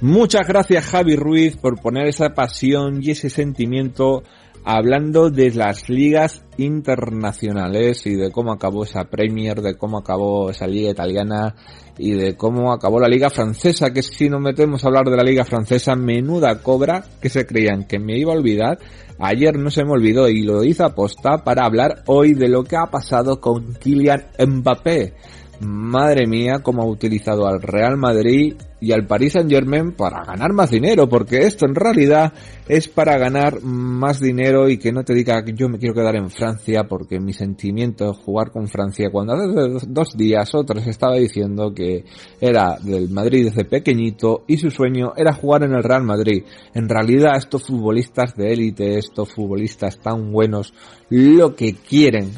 Muchas 0.00 0.46
gracias 0.46 0.84
Javi 0.86 1.16
Ruiz 1.16 1.56
por 1.56 1.80
poner 1.80 2.06
esa 2.06 2.34
pasión 2.34 3.02
y 3.02 3.12
ese 3.12 3.30
sentimiento 3.30 4.24
hablando 4.68 5.30
de 5.30 5.52
las 5.52 5.88
ligas 5.88 6.44
internacionales 6.58 8.04
y 8.04 8.16
de 8.16 8.32
cómo 8.32 8.52
acabó 8.52 8.82
esa 8.82 9.04
Premier, 9.04 9.62
de 9.62 9.76
cómo 9.76 9.96
acabó 9.96 10.50
esa 10.50 10.66
liga 10.66 10.90
italiana 10.90 11.54
y 11.96 12.10
de 12.10 12.36
cómo 12.36 12.72
acabó 12.72 12.98
la 12.98 13.06
liga 13.06 13.30
francesa, 13.30 13.92
que 13.92 14.02
si 14.02 14.28
nos 14.28 14.40
metemos 14.40 14.82
a 14.82 14.88
hablar 14.88 15.04
de 15.04 15.16
la 15.16 15.22
liga 15.22 15.44
francesa, 15.44 15.94
menuda 15.94 16.62
cobra 16.62 17.04
que 17.22 17.28
se 17.28 17.46
creían 17.46 17.84
que 17.84 18.00
me 18.00 18.18
iba 18.18 18.32
a 18.32 18.36
olvidar. 18.36 18.78
Ayer 19.20 19.56
no 19.56 19.70
se 19.70 19.84
me 19.84 19.92
olvidó 19.92 20.28
y 20.28 20.42
lo 20.42 20.64
hice 20.64 20.82
aposta 20.82 21.44
para 21.44 21.64
hablar 21.64 22.02
hoy 22.06 22.34
de 22.34 22.48
lo 22.48 22.64
que 22.64 22.76
ha 22.76 22.86
pasado 22.86 23.40
con 23.40 23.72
Kylian 23.74 24.26
Mbappé. 24.48 25.14
Madre 25.60 26.26
mía, 26.26 26.60
cómo 26.62 26.82
ha 26.82 26.86
utilizado 26.86 27.46
al 27.46 27.62
Real 27.62 27.96
Madrid 27.96 28.54
y 28.80 28.92
al 28.92 29.06
Paris 29.06 29.32
Saint 29.32 29.50
Germain 29.50 29.92
para 29.92 30.22
ganar 30.24 30.52
más 30.52 30.70
dinero, 30.70 31.08
porque 31.08 31.38
esto 31.38 31.66
en 31.66 31.74
realidad 31.74 32.32
es 32.68 32.88
para 32.88 33.16
ganar 33.16 33.62
más 33.62 34.20
dinero 34.20 34.68
y 34.68 34.78
que 34.78 34.92
no 34.92 35.02
te 35.02 35.14
diga 35.14 35.42
que 35.44 35.54
yo 35.54 35.68
me 35.68 35.78
quiero 35.78 35.94
quedar 35.94 36.16
en 36.16 36.30
Francia 36.30 36.84
porque 36.88 37.18
mi 37.18 37.32
sentimiento 37.32 38.10
es 38.10 38.18
jugar 38.18 38.50
con 38.50 38.68
Francia 38.68 39.08
cuando 39.10 39.32
hace 39.32 39.86
dos 39.88 40.16
días 40.16 40.54
o 40.54 40.64
estaba 40.86 41.16
diciendo 41.16 41.72
que 41.74 42.04
era 42.40 42.78
del 42.80 43.08
Madrid 43.10 43.46
desde 43.46 43.64
pequeñito 43.64 44.44
y 44.46 44.58
su 44.58 44.70
sueño 44.70 45.12
era 45.16 45.32
jugar 45.32 45.64
en 45.64 45.72
el 45.72 45.82
Real 45.82 46.02
Madrid. 46.02 46.44
En 46.74 46.88
realidad 46.88 47.36
estos 47.36 47.66
futbolistas 47.66 48.36
de 48.36 48.52
élite, 48.52 48.98
estos 48.98 49.32
futbolistas 49.32 49.98
tan 49.98 50.30
buenos, 50.32 50.74
lo 51.08 51.54
que 51.54 51.74
quieren, 51.74 52.30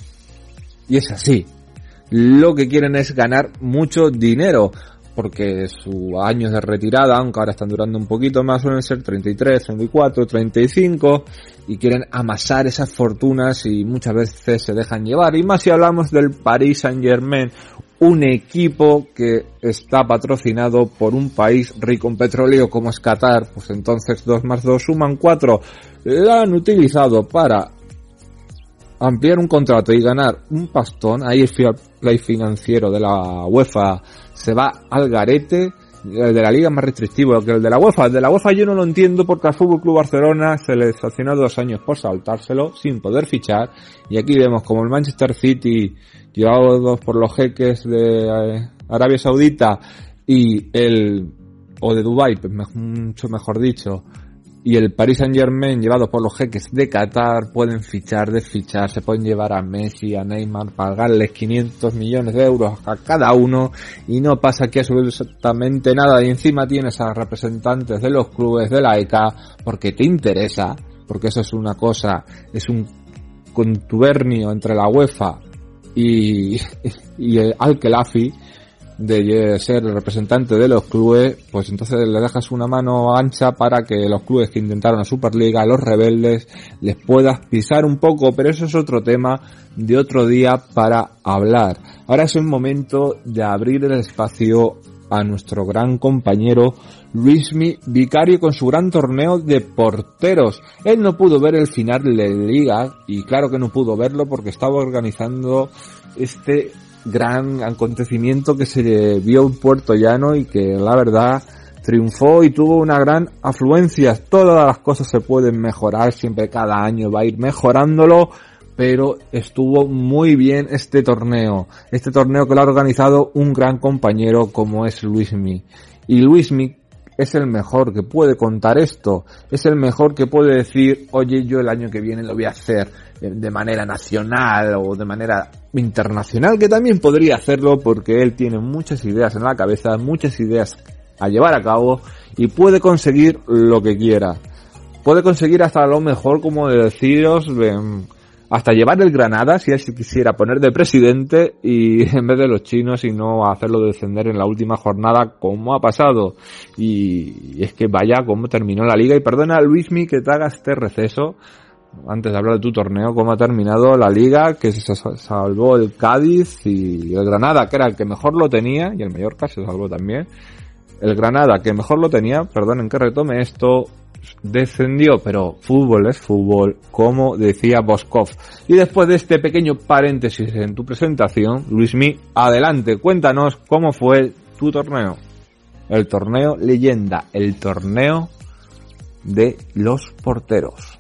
y 0.89 0.97
es 0.97 1.11
así, 1.11 1.45
lo 2.11 2.55
que 2.55 2.69
quieren 2.69 2.97
es 2.97 3.15
ganar 3.15 3.51
mucho 3.61 4.11
dinero 4.11 4.73
porque 5.19 5.67
sus 5.67 6.15
años 6.23 6.53
de 6.53 6.61
retirada, 6.61 7.17
aunque 7.17 7.41
ahora 7.41 7.51
están 7.51 7.69
durando 7.69 7.99
un 7.99 8.07
poquito 8.07 8.45
más, 8.45 8.63
suelen 8.63 8.83
ser 8.83 9.03
33, 9.03 9.65
34, 9.65 10.27
35 10.27 11.25
y 11.67 11.77
quieren 11.77 12.05
amasar 12.13 12.69
esas 12.69 12.95
fortunas 12.95 13.67
y 13.67 13.85
muchas 13.85 14.15
veces 14.15 14.63
se 14.63 14.73
dejan 14.73 15.05
llevar. 15.05 15.35
Y 15.35 15.43
más 15.43 15.65
si 15.65 15.71
hablamos 15.71 16.13
del 16.13 16.31
Paris 16.31 16.83
Saint 16.83 17.03
Germain, 17.03 17.51
un 17.99 18.23
equipo 18.23 19.09
que 19.13 19.45
está 19.61 20.05
patrocinado 20.05 20.87
por 20.87 21.17
un 21.17 21.31
país 21.31 21.75
rico 21.81 22.07
en 22.07 22.17
petróleo 22.17 22.71
como 22.71 22.91
es 22.91 23.01
Qatar, 23.01 23.49
pues 23.53 23.71
entonces 23.71 24.25
2 24.25 24.45
más 24.45 24.63
2 24.63 24.81
suman 24.81 25.17
4. 25.17 25.61
La 26.05 26.43
han 26.43 26.55
utilizado 26.55 27.25
para 27.27 27.73
ampliar 29.01 29.39
un 29.39 29.47
contrato 29.47 29.93
y 29.93 30.01
ganar 30.01 30.43
un 30.51 30.69
pastón, 30.69 31.23
ahí 31.27 31.43
el 31.43 31.75
play 32.01 32.19
financiero 32.19 32.91
de 32.91 33.01
la 33.01 33.47
UEFA 33.47 34.03
se 34.35 34.55
va 34.55 34.71
al 34.91 35.09
garete, 35.09 35.73
el 36.05 36.35
de 36.35 36.43
la 36.43 36.51
liga 36.51 36.71
más 36.71 36.85
restrictivo 36.85 37.41
que 37.41 37.53
el 37.53 37.63
de 37.63 37.71
la 37.71 37.79
UEFA. 37.79 38.09
De 38.09 38.21
la 38.21 38.31
UEFA 38.31 38.53
yo 38.53 38.65
no 38.67 38.75
lo 38.75 38.85
entiendo 38.85 39.25
porque 39.25 39.49
al 39.49 39.55
Fútbol 39.55 39.81
Club 39.81 39.97
Barcelona 39.97 40.57
se 40.59 40.77
le 40.77 40.93
sancionó 40.93 41.35
dos 41.35 41.59
años 41.59 41.81
por 41.85 41.97
saltárselo 41.97 42.73
sin 42.75 43.01
poder 43.01 43.27
fichar. 43.27 43.71
Y 44.09 44.19
aquí 44.19 44.39
vemos 44.39 44.63
como 44.63 44.83
el 44.83 44.89
Manchester 44.89 45.35
City, 45.35 45.95
llevado 46.33 46.97
por 46.97 47.17
los 47.17 47.35
jeques 47.35 47.85
de 47.85 48.27
eh, 48.27 48.69
Arabia 48.89 49.19
Saudita 49.19 49.79
y 50.27 50.69
el, 50.73 51.33
o 51.81 51.95
de 51.95 52.03
Dubai, 52.03 52.37
pues 52.37 52.53
mucho 52.75 53.29
mejor 53.29 53.59
dicho, 53.59 54.05
y 54.65 54.77
el 54.77 54.93
Paris 54.93 55.19
Saint 55.19 55.35
Germain 55.35 55.81
llevado 55.81 56.11
por 56.11 56.23
los 56.23 56.37
jeques 56.37 56.71
de 56.73 56.89
Qatar 56.89 57.53
pueden 57.53 57.81
fichar, 57.81 58.31
desfichar, 58.31 58.91
se 58.91 59.03
pueden 59.03 59.23
llevar 59.23 59.53
a 59.53 59.63
Messi, 59.63 60.15
a 60.15 60.25
Neymar, 60.25 60.73
pagarles 60.73 61.31
500 61.31 61.95
millones 61.95 62.35
de 62.35 62.45
euros 62.45 62.79
a 62.85 62.97
cada 62.97 63.33
uno 63.33 63.71
y 64.09 64.21
no 64.21 64.37
pasa 64.41 64.65
aquí 64.65 64.81
absolutamente 64.81 65.95
nada. 65.95 66.23
Y 66.23 66.31
encima 66.31 66.67
tienes 66.67 67.01
a 67.01 67.15
representantes 67.15 68.01
de 68.01 68.11
los 68.11 68.29
clubes 68.29 68.69
de 68.69 68.81
la 68.81 68.99
ECA 68.99 69.29
porque 69.65 69.93
te 69.93 70.05
interesa, 70.05 70.75
porque 71.07 71.29
eso 71.29 71.41
es 71.41 71.53
una 71.53 71.75
cosa, 71.75 72.25
es 72.53 72.69
un 72.69 72.87
contubernio 73.53 74.51
entre 74.51 74.75
la 74.75 74.89
UEFA 74.89 75.39
y, 75.95 76.57
y 77.19 77.39
el 77.39 77.55
Al-Khelafi 77.59 78.33
de 78.99 79.59
ser 79.61 79.85
el 79.85 79.95
representante 79.95 80.57
de 80.57 80.69
los 80.69 80.85
clubes, 80.85 81.39
pues 81.53 81.71
entonces 81.71 82.07
le 82.07 82.21
dejas 82.21 82.51
una 82.51 82.67
mano 82.67 83.17
ancha 83.17 83.53
para 83.53 83.85
que 83.85 84.09
los 84.09 84.23
clubes 84.23 84.51
que 84.51 84.59
intentaron 84.59 84.99
la 84.99 85.05
Superliga, 85.05 85.65
los 85.65 85.81
rebeldes, 85.81 86.49
les 86.81 86.97
puedas 86.97 87.39
pisar 87.47 87.85
un 87.85 87.99
poco, 87.99 88.33
pero 88.33 88.51
eso 88.51 88.65
es 88.65 88.75
otro 88.75 89.03
tema 89.03 89.41
de 89.77 89.97
otro 89.97 90.27
día 90.27 90.61
para 90.75 91.13
hablar. 91.23 91.79
Ahora 92.09 92.25
es 92.25 92.35
el 92.35 92.43
momento 92.43 93.17
de 93.25 93.45
abrir 93.45 93.85
el 93.85 93.93
espacio 93.93 94.81
a 95.11 95.23
nuestro 95.25 95.65
gran 95.65 95.99
compañero 95.99 96.75
Luismi 97.15 97.79
Vicario 97.87 98.39
con 98.39 98.53
su 98.53 98.67
gran 98.67 98.91
torneo 98.91 99.39
de 99.39 99.61
porteros. 99.61 100.61
Él 100.85 101.01
no 101.01 101.17
pudo 101.17 101.41
ver 101.41 101.55
el 101.55 101.67
final 101.67 102.03
de 102.03 102.29
liga 102.29 102.99
y 103.07 103.23
claro 103.23 103.49
que 103.49 103.59
no 103.59 103.71
pudo 103.71 103.97
verlo 103.97 104.27
porque 104.27 104.51
estaba 104.51 104.75
organizando 104.75 105.71
este 106.17 106.73
gran 107.11 107.63
acontecimiento 107.63 108.57
que 108.57 108.67
se 108.67 109.19
vio 109.21 109.47
en 109.47 109.59
Puerto 109.59 109.95
Llano 109.95 110.35
y 110.35 110.45
que 110.45 110.77
la 110.79 110.97
verdad 110.97 111.43
triunfó 111.83 112.43
y 112.45 112.51
tuvo 112.51 112.77
una 112.77 112.99
gran 112.99 113.31
afluencia. 113.43 114.15
Todas 114.15 114.67
las 114.67 114.79
cosas 114.79 115.09
se 115.09 115.21
pueden 115.21 115.61
mejorar, 115.61 116.13
siempre 116.13 116.49
cada 116.49 116.83
año 116.85 117.11
va 117.11 117.21
a 117.21 117.25
ir 117.25 117.39
mejorándolo, 117.39 118.31
pero 118.77 119.17
estuvo 119.33 119.87
muy 119.87 120.37
bien 120.37 120.69
este 120.71 121.03
torneo. 121.03 121.67
Este 121.91 122.11
torneo 122.11 122.47
que 122.47 122.55
lo 122.55 122.61
ha 122.61 122.65
organizado 122.65 123.31
un 123.35 123.53
gran 123.53 123.79
compañero 123.79 124.49
como 124.53 124.87
es 124.87 125.03
Luismi. 125.03 125.65
Y 126.07 126.21
Luismi 126.21 126.77
es 127.19 127.35
el 127.35 127.49
mejor 127.49 127.93
que 127.93 128.05
puede 128.05 128.37
contar 128.37 128.79
esto, 128.79 129.25
es 129.51 129.67
el 129.67 129.75
mejor 129.75 130.15
que 130.15 130.29
puede 130.29 130.55
decir, 130.55 131.09
oye, 131.11 131.45
yo 131.45 131.59
el 131.59 131.69
año 131.69 131.91
que 131.91 132.01
viene 132.01 132.23
lo 132.23 132.35
voy 132.35 132.45
a 132.45 132.51
hacer 132.51 132.89
de 133.21 133.51
manera 133.51 133.85
nacional 133.85 134.77
o 134.79 134.95
de 134.95 135.05
manera 135.05 135.51
internacional, 135.73 136.57
que 136.57 136.69
también 136.69 137.01
podría 137.01 137.35
hacerlo 137.35 137.81
porque 137.81 138.23
él 138.23 138.37
tiene 138.37 138.61
muchas 138.61 139.05
ideas 139.05 139.35
en 139.35 139.43
la 139.43 139.57
cabeza, 139.57 139.99
muchas 139.99 140.39
ideas 140.39 140.77
a 141.19 141.29
llevar 141.29 141.59
a 141.59 141.63
cabo 141.63 142.01
y 142.37 142.47
puede 142.47 142.79
conseguir 142.79 143.41
lo 143.49 143.83
que 143.83 143.97
quiera. 143.97 144.37
Puede 145.03 145.25
conseguir 145.25 145.63
hasta 145.65 145.85
lo 145.87 146.01
mejor, 146.01 146.41
como 146.41 146.69
deciros, 146.69 147.49
hasta 148.51 148.73
llevar 148.73 149.01
el 149.03 149.11
Granada 149.11 149.59
si 149.59 149.73
él 149.73 149.81
quisiera 149.95 150.33
poner 150.33 150.59
de 150.59 150.73
presidente 150.73 151.55
y 151.63 152.03
en 152.17 152.27
vez 152.27 152.39
de 152.39 152.49
los 152.49 152.63
chinos 152.63 153.05
y 153.05 153.11
no 153.11 153.45
hacerlo 153.51 153.81
descender 153.81 154.29
en 154.29 154.39
la 154.39 154.47
última 154.47 154.77
jornada 154.77 155.35
como 155.39 155.75
ha 155.75 155.81
pasado. 155.81 156.35
Y, 156.77 157.63
es 157.63 157.75
que 157.75 157.87
vaya 157.87 158.25
cómo 158.27 158.49
terminó 158.49 158.85
la 158.85 158.97
liga 158.97 159.17
y 159.17 159.21
perdona 159.21 159.61
Luismi 159.61 160.07
que 160.07 160.21
te 160.21 160.31
haga 160.31 160.47
este 160.47 160.75
receso 160.75 161.37
antes 162.07 162.31
de 162.31 162.39
hablar 162.39 162.57
de 162.57 162.61
tu 162.61 162.71
torneo, 162.71 163.15
cómo 163.15 163.33
ha 163.33 163.37
terminado 163.37 163.97
la 163.97 164.09
liga, 164.11 164.55
que 164.55 164.73
se 164.73 164.95
salvó 164.95 165.77
el 165.77 165.97
Cádiz 165.97 166.65
y 166.65 167.15
el 167.15 167.25
Granada, 167.25 167.67
que 167.67 167.77
era 167.77 167.87
el 167.87 167.97
que 167.97 168.05
mejor 168.05 168.39
lo 168.39 168.49
tenía, 168.49 168.93
y 168.97 169.03
el 169.03 169.11
Mallorca 169.11 169.49
se 169.49 169.65
salvó 169.65 169.89
también. 169.89 170.29
El 171.01 171.15
Granada, 171.17 171.61
que 171.63 171.73
mejor 171.73 171.99
lo 171.99 172.11
tenía, 172.11 172.45
perdonen 172.45 172.89
que 172.89 172.99
retome 172.99 173.41
esto, 173.41 173.87
descendió, 174.43 175.19
pero 175.23 175.57
fútbol 175.61 176.09
es 176.09 176.19
fútbol, 176.19 176.77
como 176.91 177.37
decía 177.37 177.81
Boskov. 177.81 178.29
Y 178.67 178.75
después 178.75 179.09
de 179.09 179.17
este 179.17 179.39
pequeño 179.39 179.75
paréntesis 179.75 180.55
en 180.55 180.75
tu 180.75 180.85
presentación, 180.85 181.65
Luismi, 181.71 182.19
adelante, 182.35 182.99
cuéntanos 182.99 183.57
cómo 183.69 183.93
fue 183.93 184.33
tu 184.59 184.71
torneo. 184.71 185.17
El 185.89 186.07
torneo 186.07 186.57
leyenda, 186.57 187.25
el 187.33 187.59
torneo 187.59 188.29
de 189.25 189.57
los 189.75 190.13
porteros. 190.23 190.99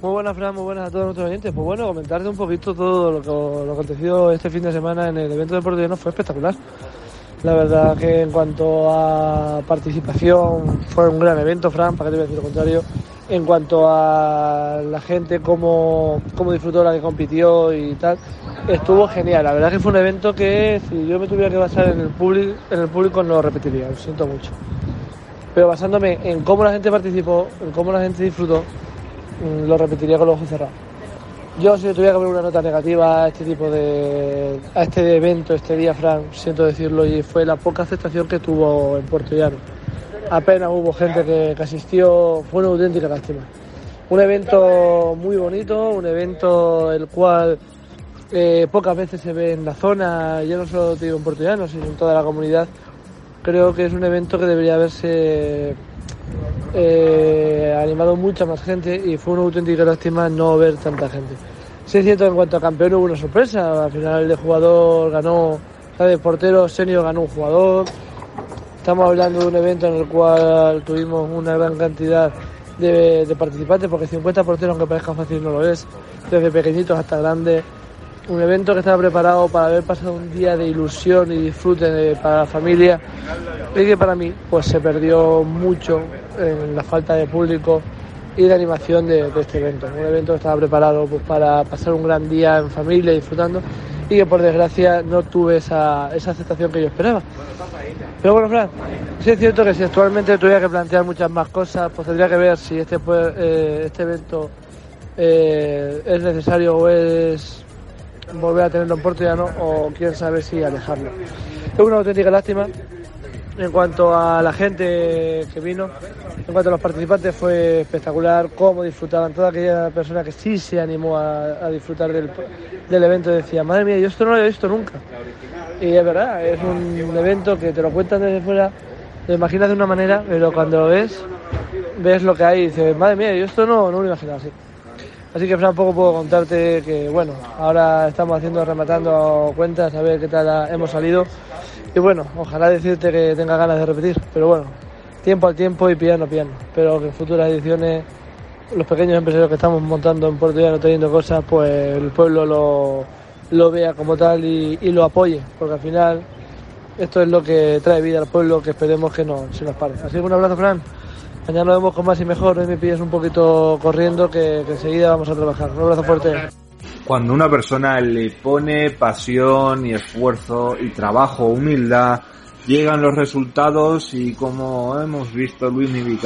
Muy 0.00 0.12
buenas, 0.12 0.36
Fran, 0.36 0.54
muy 0.54 0.62
buenas 0.62 0.88
a 0.88 0.90
todos 0.92 1.06
nuestros 1.06 1.28
oyentes. 1.28 1.52
Pues 1.52 1.64
bueno, 1.64 1.88
comentarte 1.88 2.28
un 2.28 2.36
poquito 2.36 2.72
todo 2.72 3.10
lo 3.10 3.20
que, 3.20 3.28
lo 3.28 3.72
acontecido 3.72 4.30
este 4.30 4.48
fin 4.48 4.62
de 4.62 4.70
semana 4.70 5.08
en 5.08 5.16
el 5.16 5.32
evento 5.32 5.56
de 5.56 5.62
portero 5.62 5.96
fue 5.96 6.10
espectacular. 6.10 6.54
La 7.44 7.54
verdad 7.54 7.96
que 7.96 8.22
en 8.22 8.32
cuanto 8.32 8.90
a 8.90 9.60
participación 9.66 10.80
fue 10.88 11.08
un 11.08 11.20
gran 11.20 11.38
evento, 11.38 11.70
Fran, 11.70 11.96
para 11.96 12.10
que 12.10 12.16
te 12.16 12.22
voy 12.22 12.24
a 12.24 12.28
decir 12.28 12.36
lo 12.36 12.42
contrario. 12.42 12.82
En 13.28 13.44
cuanto 13.44 13.88
a 13.88 14.80
la 14.84 15.00
gente, 15.00 15.38
cómo, 15.40 16.20
cómo 16.34 16.50
disfrutó 16.50 16.82
la 16.82 16.92
que 16.92 17.00
compitió 17.00 17.72
y 17.72 17.94
tal, 17.94 18.18
estuvo 18.66 19.06
genial. 19.06 19.44
La 19.44 19.52
verdad 19.52 19.70
que 19.70 19.78
fue 19.78 19.92
un 19.92 19.98
evento 19.98 20.34
que 20.34 20.80
si 20.88 21.06
yo 21.06 21.20
me 21.20 21.28
tuviera 21.28 21.48
que 21.48 21.58
basar 21.58 21.90
en 21.90 22.00
el 22.00 22.08
público, 22.08 22.54
en 22.70 22.80
el 22.80 22.88
público 22.88 23.22
no 23.22 23.34
lo 23.34 23.42
repetiría, 23.42 23.88
lo 23.88 23.96
siento 23.96 24.26
mucho. 24.26 24.50
Pero 25.54 25.68
basándome 25.68 26.18
en 26.24 26.42
cómo 26.42 26.64
la 26.64 26.72
gente 26.72 26.90
participó, 26.90 27.46
en 27.62 27.70
cómo 27.70 27.92
la 27.92 28.00
gente 28.00 28.24
disfrutó, 28.24 28.64
mm, 29.44 29.68
lo 29.68 29.78
repetiría 29.78 30.18
con 30.18 30.26
los 30.26 30.36
ojos 30.36 30.48
cerrados. 30.48 30.87
Yo 31.60 31.76
si 31.76 31.92
tuviera 31.92 32.12
que 32.12 32.18
poner 32.18 32.32
una 32.34 32.42
nota 32.42 32.62
negativa 32.62 33.24
a 33.24 33.28
este 33.28 33.44
tipo 33.44 33.68
de 33.68 34.60
a 34.76 34.84
este 34.84 35.16
evento, 35.16 35.54
este 35.54 35.76
día, 35.76 35.92
Frank, 35.92 36.30
siento 36.30 36.64
decirlo, 36.64 37.04
y 37.04 37.20
fue 37.24 37.44
la 37.44 37.56
poca 37.56 37.82
aceptación 37.82 38.28
que 38.28 38.38
tuvo 38.38 38.96
en 38.96 39.04
Puerto 39.06 39.34
Llano. 39.34 39.56
Apenas 40.30 40.68
hubo 40.70 40.92
gente 40.92 41.24
que, 41.24 41.56
asistió, 41.60 42.44
fue 42.48 42.60
una 42.60 42.68
auténtica 42.68 43.08
lástima. 43.08 43.40
Un 44.08 44.20
evento 44.20 45.16
muy 45.20 45.36
bonito, 45.36 45.90
un 45.90 46.06
evento 46.06 46.92
el 46.92 47.08
cual 47.08 47.58
eh, 48.30 48.68
pocas 48.70 48.96
veces 48.96 49.20
se 49.20 49.32
ve 49.32 49.54
en 49.54 49.64
la 49.64 49.74
zona, 49.74 50.44
ya 50.44 50.58
no 50.58 50.66
solo 50.66 50.94
digo 50.94 51.16
en 51.16 51.24
Puerto 51.24 51.42
Llano, 51.42 51.66
sino 51.66 51.86
en 51.86 51.96
toda 51.96 52.14
la 52.14 52.22
comunidad. 52.22 52.68
Creo 53.42 53.74
que 53.74 53.86
es 53.86 53.92
un 53.92 54.04
evento 54.04 54.38
que 54.38 54.46
debería 54.46 54.74
haberse 54.76 55.74
eh, 56.74 57.78
animado 57.80 58.16
mucha 58.16 58.44
más 58.44 58.62
gente 58.62 58.94
y 58.94 59.16
fue 59.16 59.34
una 59.34 59.42
auténtica 59.42 59.84
lástima 59.84 60.28
no 60.28 60.58
ver 60.58 60.76
tanta 60.76 61.08
gente. 61.08 61.34
Sí 61.86 61.98
es 61.98 62.04
cierto 62.04 62.26
en 62.26 62.34
cuanto 62.34 62.58
a 62.58 62.60
campeón 62.60 62.94
hubo 62.94 63.04
una 63.04 63.16
sorpresa, 63.16 63.84
al 63.84 63.92
final 63.92 64.22
el 64.22 64.28
de 64.28 64.36
jugador 64.36 65.10
ganó, 65.10 65.58
de 65.98 66.18
portero 66.18 66.68
senior 66.68 67.04
ganó 67.04 67.22
un 67.22 67.28
jugador. 67.28 67.86
Estamos 68.76 69.08
hablando 69.08 69.40
de 69.40 69.46
un 69.46 69.56
evento 69.56 69.86
en 69.86 69.94
el 69.94 70.06
cual 70.06 70.82
tuvimos 70.82 71.28
una 71.30 71.56
gran 71.56 71.76
cantidad 71.76 72.32
de, 72.78 73.36
participantes, 73.38 73.88
porque 73.88 74.06
50 74.06 74.44
porteros, 74.44 74.74
aunque 74.74 74.86
parezca 74.86 75.14
fácil, 75.14 75.42
no 75.42 75.50
lo 75.50 75.66
es, 75.68 75.86
desde 76.30 76.50
pequeñitos 76.50 76.98
hasta 76.98 77.18
grandes. 77.18 77.64
Un 78.28 78.42
evento 78.42 78.74
que 78.74 78.80
estaba 78.80 78.98
preparado 78.98 79.48
para 79.48 79.66
haber 79.66 79.82
pasado 79.82 80.12
un 80.12 80.30
día 80.30 80.54
de 80.54 80.66
ilusión 80.66 81.32
y 81.32 81.36
disfrute 81.36 82.14
para 82.16 82.38
la 82.40 82.46
familia 82.46 83.00
y 83.74 83.86
que 83.86 83.96
para 83.96 84.14
mí 84.14 84.32
pues 84.50 84.66
se 84.66 84.80
perdió 84.80 85.42
mucho 85.42 86.02
en 86.38 86.76
la 86.76 86.82
falta 86.82 87.14
de 87.14 87.26
público 87.26 87.80
y 88.36 88.42
de 88.42 88.54
animación 88.54 89.06
de, 89.06 89.32
este 89.40 89.58
evento. 89.58 89.86
Un 89.86 90.04
evento 90.04 90.32
que 90.32 90.36
estaba 90.36 90.56
preparado 90.56 91.06
pues, 91.06 91.22
para 91.22 91.64
pasar 91.64 91.94
un 91.94 92.02
gran 92.02 92.28
día 92.28 92.58
en 92.58 92.70
familia 92.70 93.12
disfrutando 93.12 93.62
y 94.10 94.16
que 94.16 94.26
por 94.26 94.42
desgracia 94.42 95.02
no 95.02 95.22
tuve 95.22 95.56
esa, 95.56 96.14
esa 96.14 96.32
aceptación 96.32 96.70
que 96.70 96.82
yo 96.82 96.86
esperaba. 96.88 97.22
Pero 98.20 98.34
bueno, 98.34 98.48
Fran, 98.50 98.68
sí 99.20 99.30
es 99.30 99.38
cierto 99.38 99.64
que 99.64 99.72
si 99.72 99.84
actualmente 99.84 100.36
tuviera 100.36 100.60
que 100.60 100.68
plantear 100.68 101.02
muchas 101.02 101.30
más 101.30 101.48
cosas, 101.48 101.90
pues 101.94 102.06
tendría 102.06 102.28
que 102.28 102.36
ver 102.36 102.58
si 102.58 102.78
este, 102.78 102.98
eh, 103.08 103.82
este 103.86 104.02
evento 104.02 104.50
eh, 105.16 106.02
es 106.04 106.22
necesario 106.22 106.76
o 106.76 106.88
es 106.88 107.64
volver 108.34 108.64
a 108.64 108.70
tenerlo 108.70 108.94
en 108.94 109.02
Portugal 109.02 109.40
o 109.58 109.90
quién 109.96 110.14
sabe 110.14 110.42
si 110.42 110.62
alejarlo. 110.62 111.10
Es 111.74 111.78
una 111.78 111.96
auténtica 111.96 112.30
lástima 112.30 112.66
en 113.58 113.72
cuanto 113.72 114.16
a 114.16 114.40
la 114.42 114.52
gente 114.52 115.46
que 115.52 115.60
vino, 115.60 115.90
en 116.46 116.52
cuanto 116.52 116.70
a 116.70 116.72
los 116.72 116.80
participantes, 116.80 117.34
fue 117.34 117.80
espectacular 117.80 118.50
cómo 118.54 118.84
disfrutaban. 118.84 119.32
Toda 119.32 119.48
aquella 119.48 119.90
persona 119.90 120.22
que 120.22 120.32
sí 120.32 120.58
se 120.58 120.80
animó 120.80 121.16
a, 121.16 121.68
disfrutar 121.70 122.12
del, 122.12 122.30
evento 123.02 123.30
decía, 123.30 123.64
madre 123.64 123.84
mía, 123.84 123.98
yo 123.98 124.08
esto 124.08 124.24
no 124.24 124.32
lo 124.32 124.38
he 124.38 124.46
visto 124.46 124.68
nunca. 124.68 124.94
Y 125.80 125.92
es 125.92 126.04
verdad, 126.04 126.44
es 126.46 126.60
un 126.62 127.16
evento 127.16 127.58
que 127.58 127.72
te 127.72 127.82
lo 127.82 127.90
cuentan 127.90 128.22
desde 128.22 128.40
fuera, 128.40 128.70
lo 129.26 129.34
imaginas 129.34 129.68
de 129.68 129.74
una 129.74 129.86
manera, 129.86 130.22
pero 130.28 130.52
cuando 130.52 130.80
lo 130.80 130.86
ves, 130.86 131.20
ves 131.98 132.22
lo 132.22 132.34
que 132.34 132.44
hay 132.44 132.60
y 132.60 132.66
dices, 132.66 132.96
madre 132.96 133.16
mía, 133.16 133.34
yo 133.34 133.44
esto 133.44 133.66
no, 133.66 133.90
no 133.90 134.00
lo 134.00 134.06
imaginaba 134.06 134.38
así. 134.38 134.50
Así 135.38 135.46
que 135.46 135.56
Fran, 135.56 135.72
poco 135.72 135.94
puedo 135.94 136.14
contarte 136.14 136.82
que 136.84 137.08
bueno, 137.08 137.32
ahora 137.60 138.08
estamos 138.08 138.36
haciendo, 138.38 138.64
rematando 138.64 139.52
cuentas, 139.54 139.94
a 139.94 140.02
ver 140.02 140.18
qué 140.18 140.26
tal 140.26 140.68
hemos 140.68 140.90
salido. 140.90 141.24
Y 141.94 142.00
bueno, 142.00 142.26
ojalá 142.36 142.68
decirte 142.68 143.12
que 143.12 143.36
tenga 143.36 143.56
ganas 143.56 143.78
de 143.78 143.86
repetir, 143.86 144.20
pero 144.34 144.48
bueno, 144.48 144.64
tiempo 145.22 145.46
al 145.46 145.54
tiempo 145.54 145.88
y 145.88 145.94
piano 145.94 146.24
a 146.24 146.26
piano. 146.26 146.50
Pero 146.74 146.98
que 146.98 147.06
en 147.06 147.12
futuras 147.12 147.48
ediciones 147.50 148.02
los 148.74 148.84
pequeños 148.84 149.16
empresarios 149.16 149.48
que 149.48 149.54
estamos 149.54 149.80
montando 149.80 150.26
en 150.26 150.38
Puerto 150.38 150.58
Llano 150.58 150.80
teniendo 150.80 151.08
cosas, 151.08 151.44
pues 151.48 151.70
el 151.70 152.10
pueblo 152.10 152.44
lo, 152.44 153.04
lo 153.52 153.70
vea 153.70 153.94
como 153.94 154.16
tal 154.16 154.44
y, 154.44 154.76
lo 154.90 155.04
apoye, 155.04 155.40
porque 155.56 155.74
al 155.74 155.80
final 155.80 156.20
esto 156.98 157.22
es 157.22 157.28
lo 157.28 157.44
que 157.44 157.80
trae 157.80 158.02
vida 158.02 158.18
al 158.18 158.26
pueblo 158.26 158.60
que 158.60 158.70
esperemos 158.70 159.14
que 159.14 159.24
no 159.24 159.46
se 159.52 159.64
nos 159.64 159.76
pare. 159.76 159.94
Así 160.02 160.16
que 160.16 160.20
un 160.20 160.32
abrazo, 160.32 160.56
Fran. 160.56 160.82
Mañana 161.48 161.64
nos 161.64 161.76
vemos 161.78 161.94
con 161.94 162.04
más 162.04 162.20
y 162.20 162.26
mejor. 162.26 162.58
Hoy 162.58 162.66
me 162.66 162.76
pides 162.76 163.00
un 163.00 163.08
poquito 163.08 163.78
corriendo 163.82 164.30
que, 164.30 164.60
enseguida 164.60 165.12
vamos 165.12 165.30
a 165.30 165.34
trabajar. 165.34 165.70
Un 165.70 165.80
abrazo 165.80 166.04
fuerte 166.04 166.48
cuando 167.06 167.32
una 167.32 167.48
persona 167.48 167.98
le 168.00 168.30
pone 168.30 168.90
pasión 168.90 169.86
y 169.86 169.94
esfuerzo 169.94 170.76
y 170.78 170.90
trabajo, 170.90 171.46
humildad, 171.46 172.20
llegan 172.66 173.00
los 173.00 173.16
resultados 173.16 174.12
y 174.12 174.34
como 174.34 175.00
hemos 175.00 175.32
visto 175.32 175.70
Luis 175.70 175.90
Mi 175.90 176.18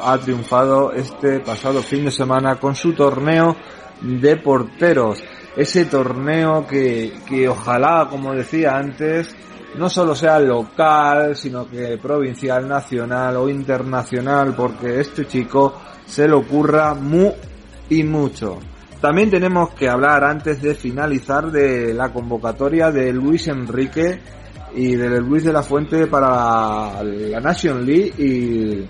ha 0.00 0.18
triunfado 0.18 0.92
este 0.92 1.40
pasado 1.40 1.82
fin 1.82 2.04
de 2.04 2.12
semana 2.12 2.54
con 2.54 2.76
su 2.76 2.92
torneo 2.92 3.56
de 4.00 4.36
porteros. 4.36 5.20
Ese 5.56 5.86
torneo 5.86 6.68
que, 6.68 7.14
que 7.28 7.48
ojalá, 7.48 8.06
como 8.08 8.32
decía 8.32 8.76
antes, 8.76 9.34
no 9.76 9.88
solo 9.88 10.14
sea 10.14 10.38
local, 10.38 11.36
sino 11.36 11.68
que 11.68 11.98
provincial, 11.98 12.66
nacional 12.66 13.36
o 13.36 13.48
internacional, 13.48 14.54
porque 14.56 15.00
este 15.00 15.26
chico 15.26 15.74
se 16.06 16.26
le 16.26 16.34
ocurra 16.34 16.94
muy 16.94 17.32
y 17.90 18.02
mucho. 18.02 18.58
También 19.00 19.30
tenemos 19.30 19.70
que 19.74 19.88
hablar 19.88 20.24
antes 20.24 20.60
de 20.60 20.74
finalizar 20.74 21.52
de 21.52 21.94
la 21.94 22.12
convocatoria 22.12 22.90
de 22.90 23.12
Luis 23.12 23.46
Enrique 23.46 24.20
y 24.74 24.96
de 24.96 25.20
Luis 25.20 25.44
de 25.44 25.52
la 25.52 25.62
Fuente 25.62 26.08
para 26.08 27.02
la 27.02 27.40
Nation 27.40 27.84
League 27.86 28.12
y 28.18 28.88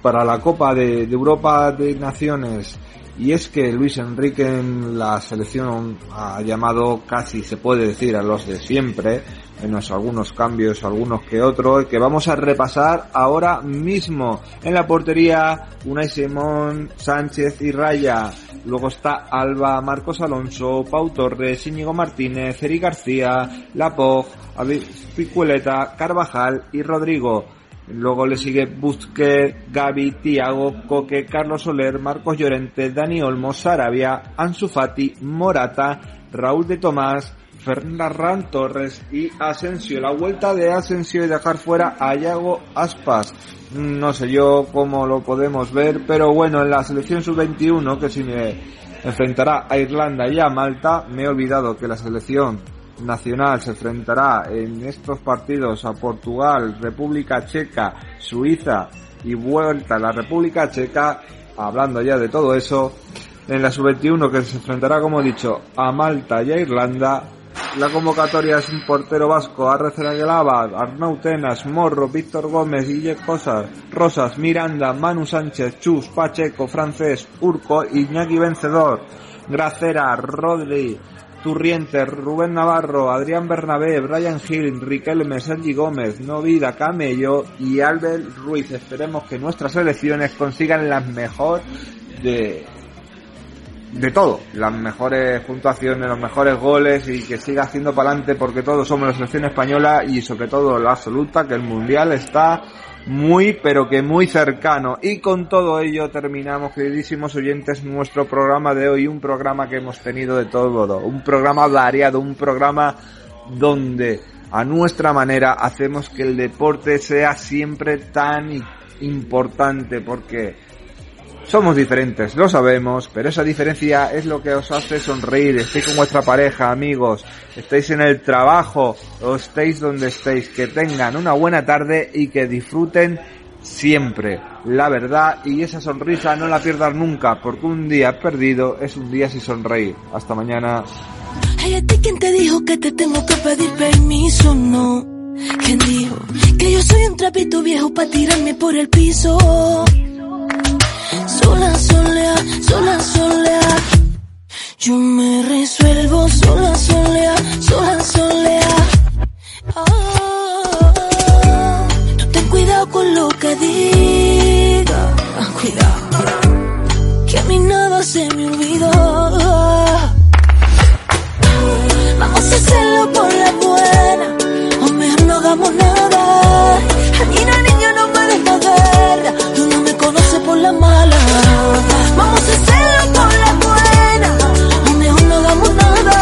para 0.00 0.24
la 0.24 0.38
Copa 0.38 0.74
de, 0.74 1.04
Europa 1.04 1.72
de 1.72 1.94
Naciones. 1.94 2.78
Y 3.16 3.32
es 3.32 3.48
que 3.48 3.72
Luis 3.72 3.98
Enrique 3.98 4.44
en 4.44 4.98
la 4.98 5.20
selección 5.20 5.96
ha 6.10 6.42
llamado 6.42 7.02
casi, 7.06 7.42
se 7.42 7.56
puede 7.56 7.86
decir, 7.86 8.16
a 8.16 8.22
los 8.22 8.46
de 8.46 8.58
siempre, 8.58 9.22
menos 9.62 9.90
algunos 9.92 10.32
cambios, 10.32 10.82
algunos 10.82 11.22
que 11.22 11.40
otros, 11.40 11.86
que 11.86 11.98
vamos 11.98 12.26
a 12.26 12.34
repasar 12.34 13.10
ahora 13.12 13.60
mismo. 13.60 14.40
En 14.62 14.74
la 14.74 14.86
portería, 14.86 15.68
Unai 15.84 16.08
Simón, 16.08 16.90
Sánchez 16.96 17.62
y 17.62 17.70
Raya. 17.70 18.32
Luego 18.64 18.88
está 18.88 19.26
Alba, 19.30 19.80
Marcos 19.80 20.20
Alonso, 20.20 20.84
Pau 20.90 21.10
Torres, 21.10 21.66
Íñigo 21.68 21.92
Martínez, 21.92 22.62
Eri 22.62 22.78
García, 22.78 23.68
Lapog, 23.74 24.26
Picueleta, 25.14 25.94
Carvajal 25.96 26.64
y 26.72 26.82
Rodrigo. 26.82 27.44
Luego 27.88 28.26
le 28.26 28.36
sigue 28.36 28.66
Busquets, 28.66 29.70
Gaby, 29.70 30.12
Tiago, 30.22 30.86
Coque, 30.86 31.26
Carlos 31.26 31.62
Soler, 31.62 31.98
Marcos 31.98 32.38
Llorente, 32.38 32.90
Dani 32.90 33.20
Olmo, 33.20 33.52
Sarabia, 33.52 34.34
Ansu 34.36 34.68
Fati, 34.68 35.14
Morata, 35.20 36.00
Raúl 36.32 36.66
de 36.66 36.78
Tomás, 36.78 37.36
Fernando 37.58 38.48
Torres 38.50 39.02
y 39.12 39.30
Asensio. 39.38 40.00
La 40.00 40.12
vuelta 40.12 40.54
de 40.54 40.72
Asensio 40.72 41.24
y 41.24 41.28
dejar 41.28 41.58
fuera 41.58 41.96
a 41.98 42.14
Yago 42.14 42.60
Aspas. 42.74 43.34
No 43.74 44.12
sé 44.12 44.30
yo 44.30 44.66
cómo 44.72 45.06
lo 45.06 45.20
podemos 45.20 45.72
ver, 45.72 46.02
pero 46.06 46.32
bueno, 46.32 46.62
en 46.62 46.70
la 46.70 46.84
selección 46.84 47.22
sub-21 47.22 47.98
que 47.98 48.08
se 48.08 48.22
enfrentará 49.02 49.66
a 49.68 49.76
Irlanda 49.76 50.28
y 50.28 50.38
a 50.38 50.48
Malta, 50.48 51.06
me 51.10 51.24
he 51.24 51.28
olvidado 51.28 51.76
que 51.76 51.88
la 51.88 51.96
selección 51.96 52.60
nacional 53.02 53.60
se 53.60 53.70
enfrentará 53.70 54.44
en 54.50 54.84
estos 54.86 55.18
partidos 55.20 55.84
a 55.84 55.92
Portugal, 55.92 56.78
República 56.80 57.44
Checa, 57.44 57.94
Suiza 58.18 58.88
y 59.24 59.34
vuelta 59.34 59.96
a 59.96 59.98
la 59.98 60.12
República 60.12 60.70
Checa, 60.70 61.20
hablando 61.56 62.02
ya 62.02 62.18
de 62.18 62.28
todo 62.28 62.54
eso, 62.54 62.92
en 63.48 63.62
la 63.62 63.70
sub-21 63.70 64.30
que 64.30 64.42
se 64.42 64.56
enfrentará, 64.56 65.00
como 65.00 65.20
he 65.20 65.24
dicho, 65.24 65.60
a 65.76 65.92
Malta 65.92 66.42
y 66.42 66.52
a 66.52 66.60
Irlanda. 66.60 67.24
La 67.78 67.88
convocatoria 67.88 68.58
es 68.58 68.68
un 68.70 68.84
portero 68.86 69.28
vasco, 69.28 69.68
Arreza 69.68 70.08
Aguilaba, 70.08 70.62
Arnau 70.62 71.20
Tenas, 71.20 71.66
Morro, 71.66 72.08
Víctor 72.08 72.48
Gómez, 72.48 72.86
Guille 72.86 73.16
Cosas, 73.16 73.66
Rosas, 73.90 74.38
Miranda, 74.38 74.92
Manu 74.92 75.26
Sánchez, 75.26 75.78
Chus, 75.80 76.08
Pacheco, 76.08 76.68
Francés, 76.68 77.28
Urco, 77.40 77.84
Iñaki 77.84 78.38
Vencedor, 78.38 79.00
Gracera, 79.48 80.14
Rodri, 80.16 80.98
Turriente, 81.44 82.06
Rubén 82.06 82.54
Navarro, 82.54 83.10
Adrián 83.10 83.46
Bernabé, 83.46 84.00
Brian 84.00 84.40
Hill, 84.48 84.80
Riquelme, 84.80 85.38
Sergi 85.40 85.74
Gómez, 85.74 86.18
Novida, 86.20 86.72
Camello 86.72 87.44
y 87.58 87.80
Albert 87.80 88.34
Ruiz. 88.38 88.70
Esperemos 88.70 89.24
que 89.24 89.38
nuestras 89.38 89.76
elecciones 89.76 90.32
consigan 90.32 90.88
las 90.88 91.06
mejor 91.06 91.60
de, 92.22 92.64
de 93.92 94.10
todo, 94.10 94.40
las 94.54 94.72
mejores 94.72 95.42
puntuaciones, 95.42 96.08
los 96.08 96.18
mejores 96.18 96.58
goles 96.58 97.06
y 97.10 97.22
que 97.22 97.36
siga 97.36 97.64
haciendo 97.64 97.94
para 97.94 98.12
adelante 98.12 98.36
porque 98.36 98.62
todos 98.62 98.88
somos 98.88 99.08
la 99.08 99.14
selección 99.14 99.44
española 99.44 100.02
y 100.02 100.22
sobre 100.22 100.48
todo 100.48 100.78
la 100.78 100.92
absoluta 100.92 101.46
que 101.46 101.56
el 101.56 101.62
mundial 101.62 102.12
está 102.12 102.62
muy 103.06 103.54
pero 103.62 103.88
que 103.88 104.02
muy 104.02 104.26
cercano. 104.26 104.98
Y 105.02 105.18
con 105.18 105.48
todo 105.48 105.80
ello 105.80 106.10
terminamos 106.10 106.72
queridísimos 106.72 107.34
oyentes 107.34 107.84
nuestro 107.84 108.26
programa 108.26 108.74
de 108.74 108.88
hoy. 108.88 109.06
Un 109.06 109.20
programa 109.20 109.68
que 109.68 109.76
hemos 109.76 109.98
tenido 110.00 110.36
de 110.36 110.46
todo. 110.46 110.98
Un 110.98 111.22
programa 111.22 111.66
variado 111.66 112.20
un 112.20 112.34
programa 112.34 112.96
donde 113.50 114.20
a 114.50 114.64
nuestra 114.64 115.12
manera 115.12 115.52
hacemos 115.54 116.08
que 116.08 116.22
el 116.22 116.36
deporte 116.36 116.98
sea 116.98 117.34
siempre 117.34 117.98
tan 117.98 118.62
importante 119.00 120.00
porque 120.00 120.56
somos 121.46 121.76
diferentes, 121.76 122.34
lo 122.36 122.48
sabemos, 122.48 123.10
pero 123.12 123.28
esa 123.28 123.44
diferencia 123.44 124.12
es 124.12 124.26
lo 124.26 124.42
que 124.42 124.54
os 124.54 124.70
hace 124.70 125.00
sonreír. 125.00 125.56
Estéis 125.58 125.86
con 125.86 125.96
vuestra 125.96 126.22
pareja, 126.22 126.70
amigos, 126.70 127.24
estéis 127.54 127.90
en 127.90 128.00
el 128.00 128.20
trabajo 128.22 128.96
o 129.22 129.36
estéis 129.36 129.80
donde 129.80 130.08
estéis. 130.08 130.48
Que 130.48 130.66
tengan 130.68 131.16
una 131.16 131.32
buena 131.32 131.64
tarde 131.64 132.10
y 132.12 132.28
que 132.28 132.46
disfruten 132.46 133.18
siempre 133.62 134.40
la 134.64 134.88
verdad 134.88 135.38
y 135.44 135.62
esa 135.62 135.80
sonrisa 135.80 136.36
no 136.36 136.46
la 136.48 136.60
pierdan 136.60 136.98
nunca, 136.98 137.40
porque 137.40 137.66
un 137.66 137.88
día 137.88 138.18
perdido 138.18 138.78
es 138.80 138.96
un 138.96 139.10
día 139.10 139.28
sin 139.28 139.40
sonreír. 139.40 139.94
Hasta 140.12 140.34
mañana. 140.34 140.84
Sola, 151.26 151.74
sola, 151.78 152.34
sola, 152.68 153.00
sola. 153.00 153.60
Yo 154.78 154.94
me 154.96 155.42
resuelvo 155.42 156.28
sola, 156.28 156.74
sola, 156.76 157.34
sola, 157.60 158.00
sola. 158.00 158.60
Oh, 159.76 160.92
ten 162.32 162.48
cuidado 162.48 162.88
con 162.90 163.14
lo 163.14 163.28
que 163.28 163.56
diga, 163.56 165.14
cuidado, 165.60 166.24
que 167.26 167.38
a 167.38 167.42
mí 167.44 167.58
nada 167.60 168.02
se 168.02 168.28
me 168.34 168.46
olvidó. 168.46 168.63
La 180.64 180.72
mala. 180.72 181.16
Vamos 182.16 182.40
a 182.40 182.52
hacerlo 182.58 183.02
por 183.16 183.30
la 183.44 183.52
buena, 183.64 184.30
o 184.88 184.90
mejor 185.02 185.22
no 185.30 185.34
hagamos 185.36 185.70
nada. 185.82 186.16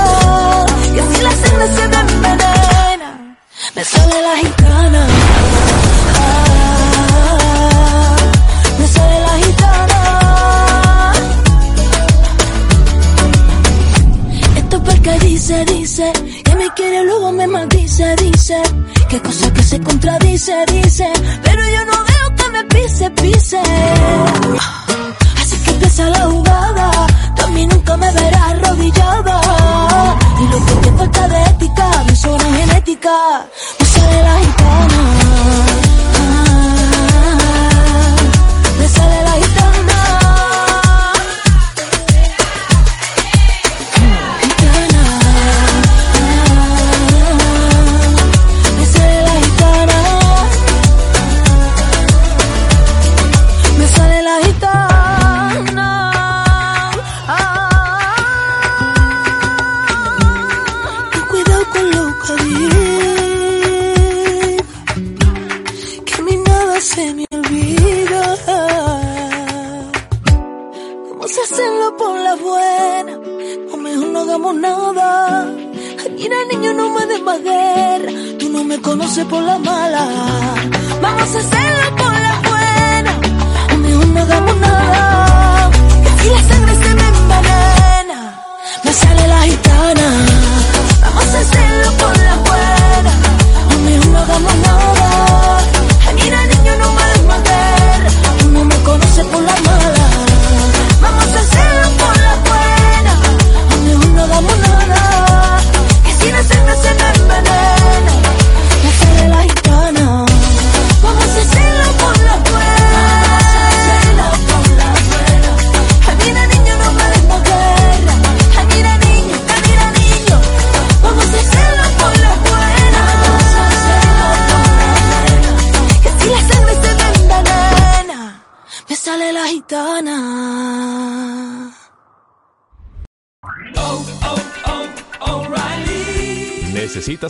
Y 0.95 0.99
así 1.03 1.19
la 1.27 1.33
sangre 1.43 1.67
se 1.77 1.85
me 1.93 1.99
envenena, 2.01 3.09
me 3.77 3.83
sale 3.93 4.19
la 4.29 4.35
gitana. 4.43 5.03
Ah, 6.23 8.17
me 8.79 8.87
sale 8.95 9.19
la 9.29 9.35
gitana. 9.45 10.01
Esto 14.61 14.77
porque 14.83 15.13
dice, 15.29 15.65
dice 15.67 16.13
que 16.45 16.55
me 16.57 16.69
quiere 16.77 17.05
luego 17.05 17.33
me 17.33 17.47
maldice, 17.47 18.17
dice 18.17 18.59
que 19.09 19.21
cosa 19.21 19.53
que 19.53 19.63
se 19.63 19.79
contradice, 19.81 20.55
dice, 20.73 21.07
pero 21.45 21.63
yo 21.75 21.85
no 21.91 22.02
pise, 22.73 23.11
pise. 23.11 23.63
Así 25.41 25.57
que 25.65 25.71
empieza 25.71 26.09
la 26.11 26.21
jugada, 26.27 27.07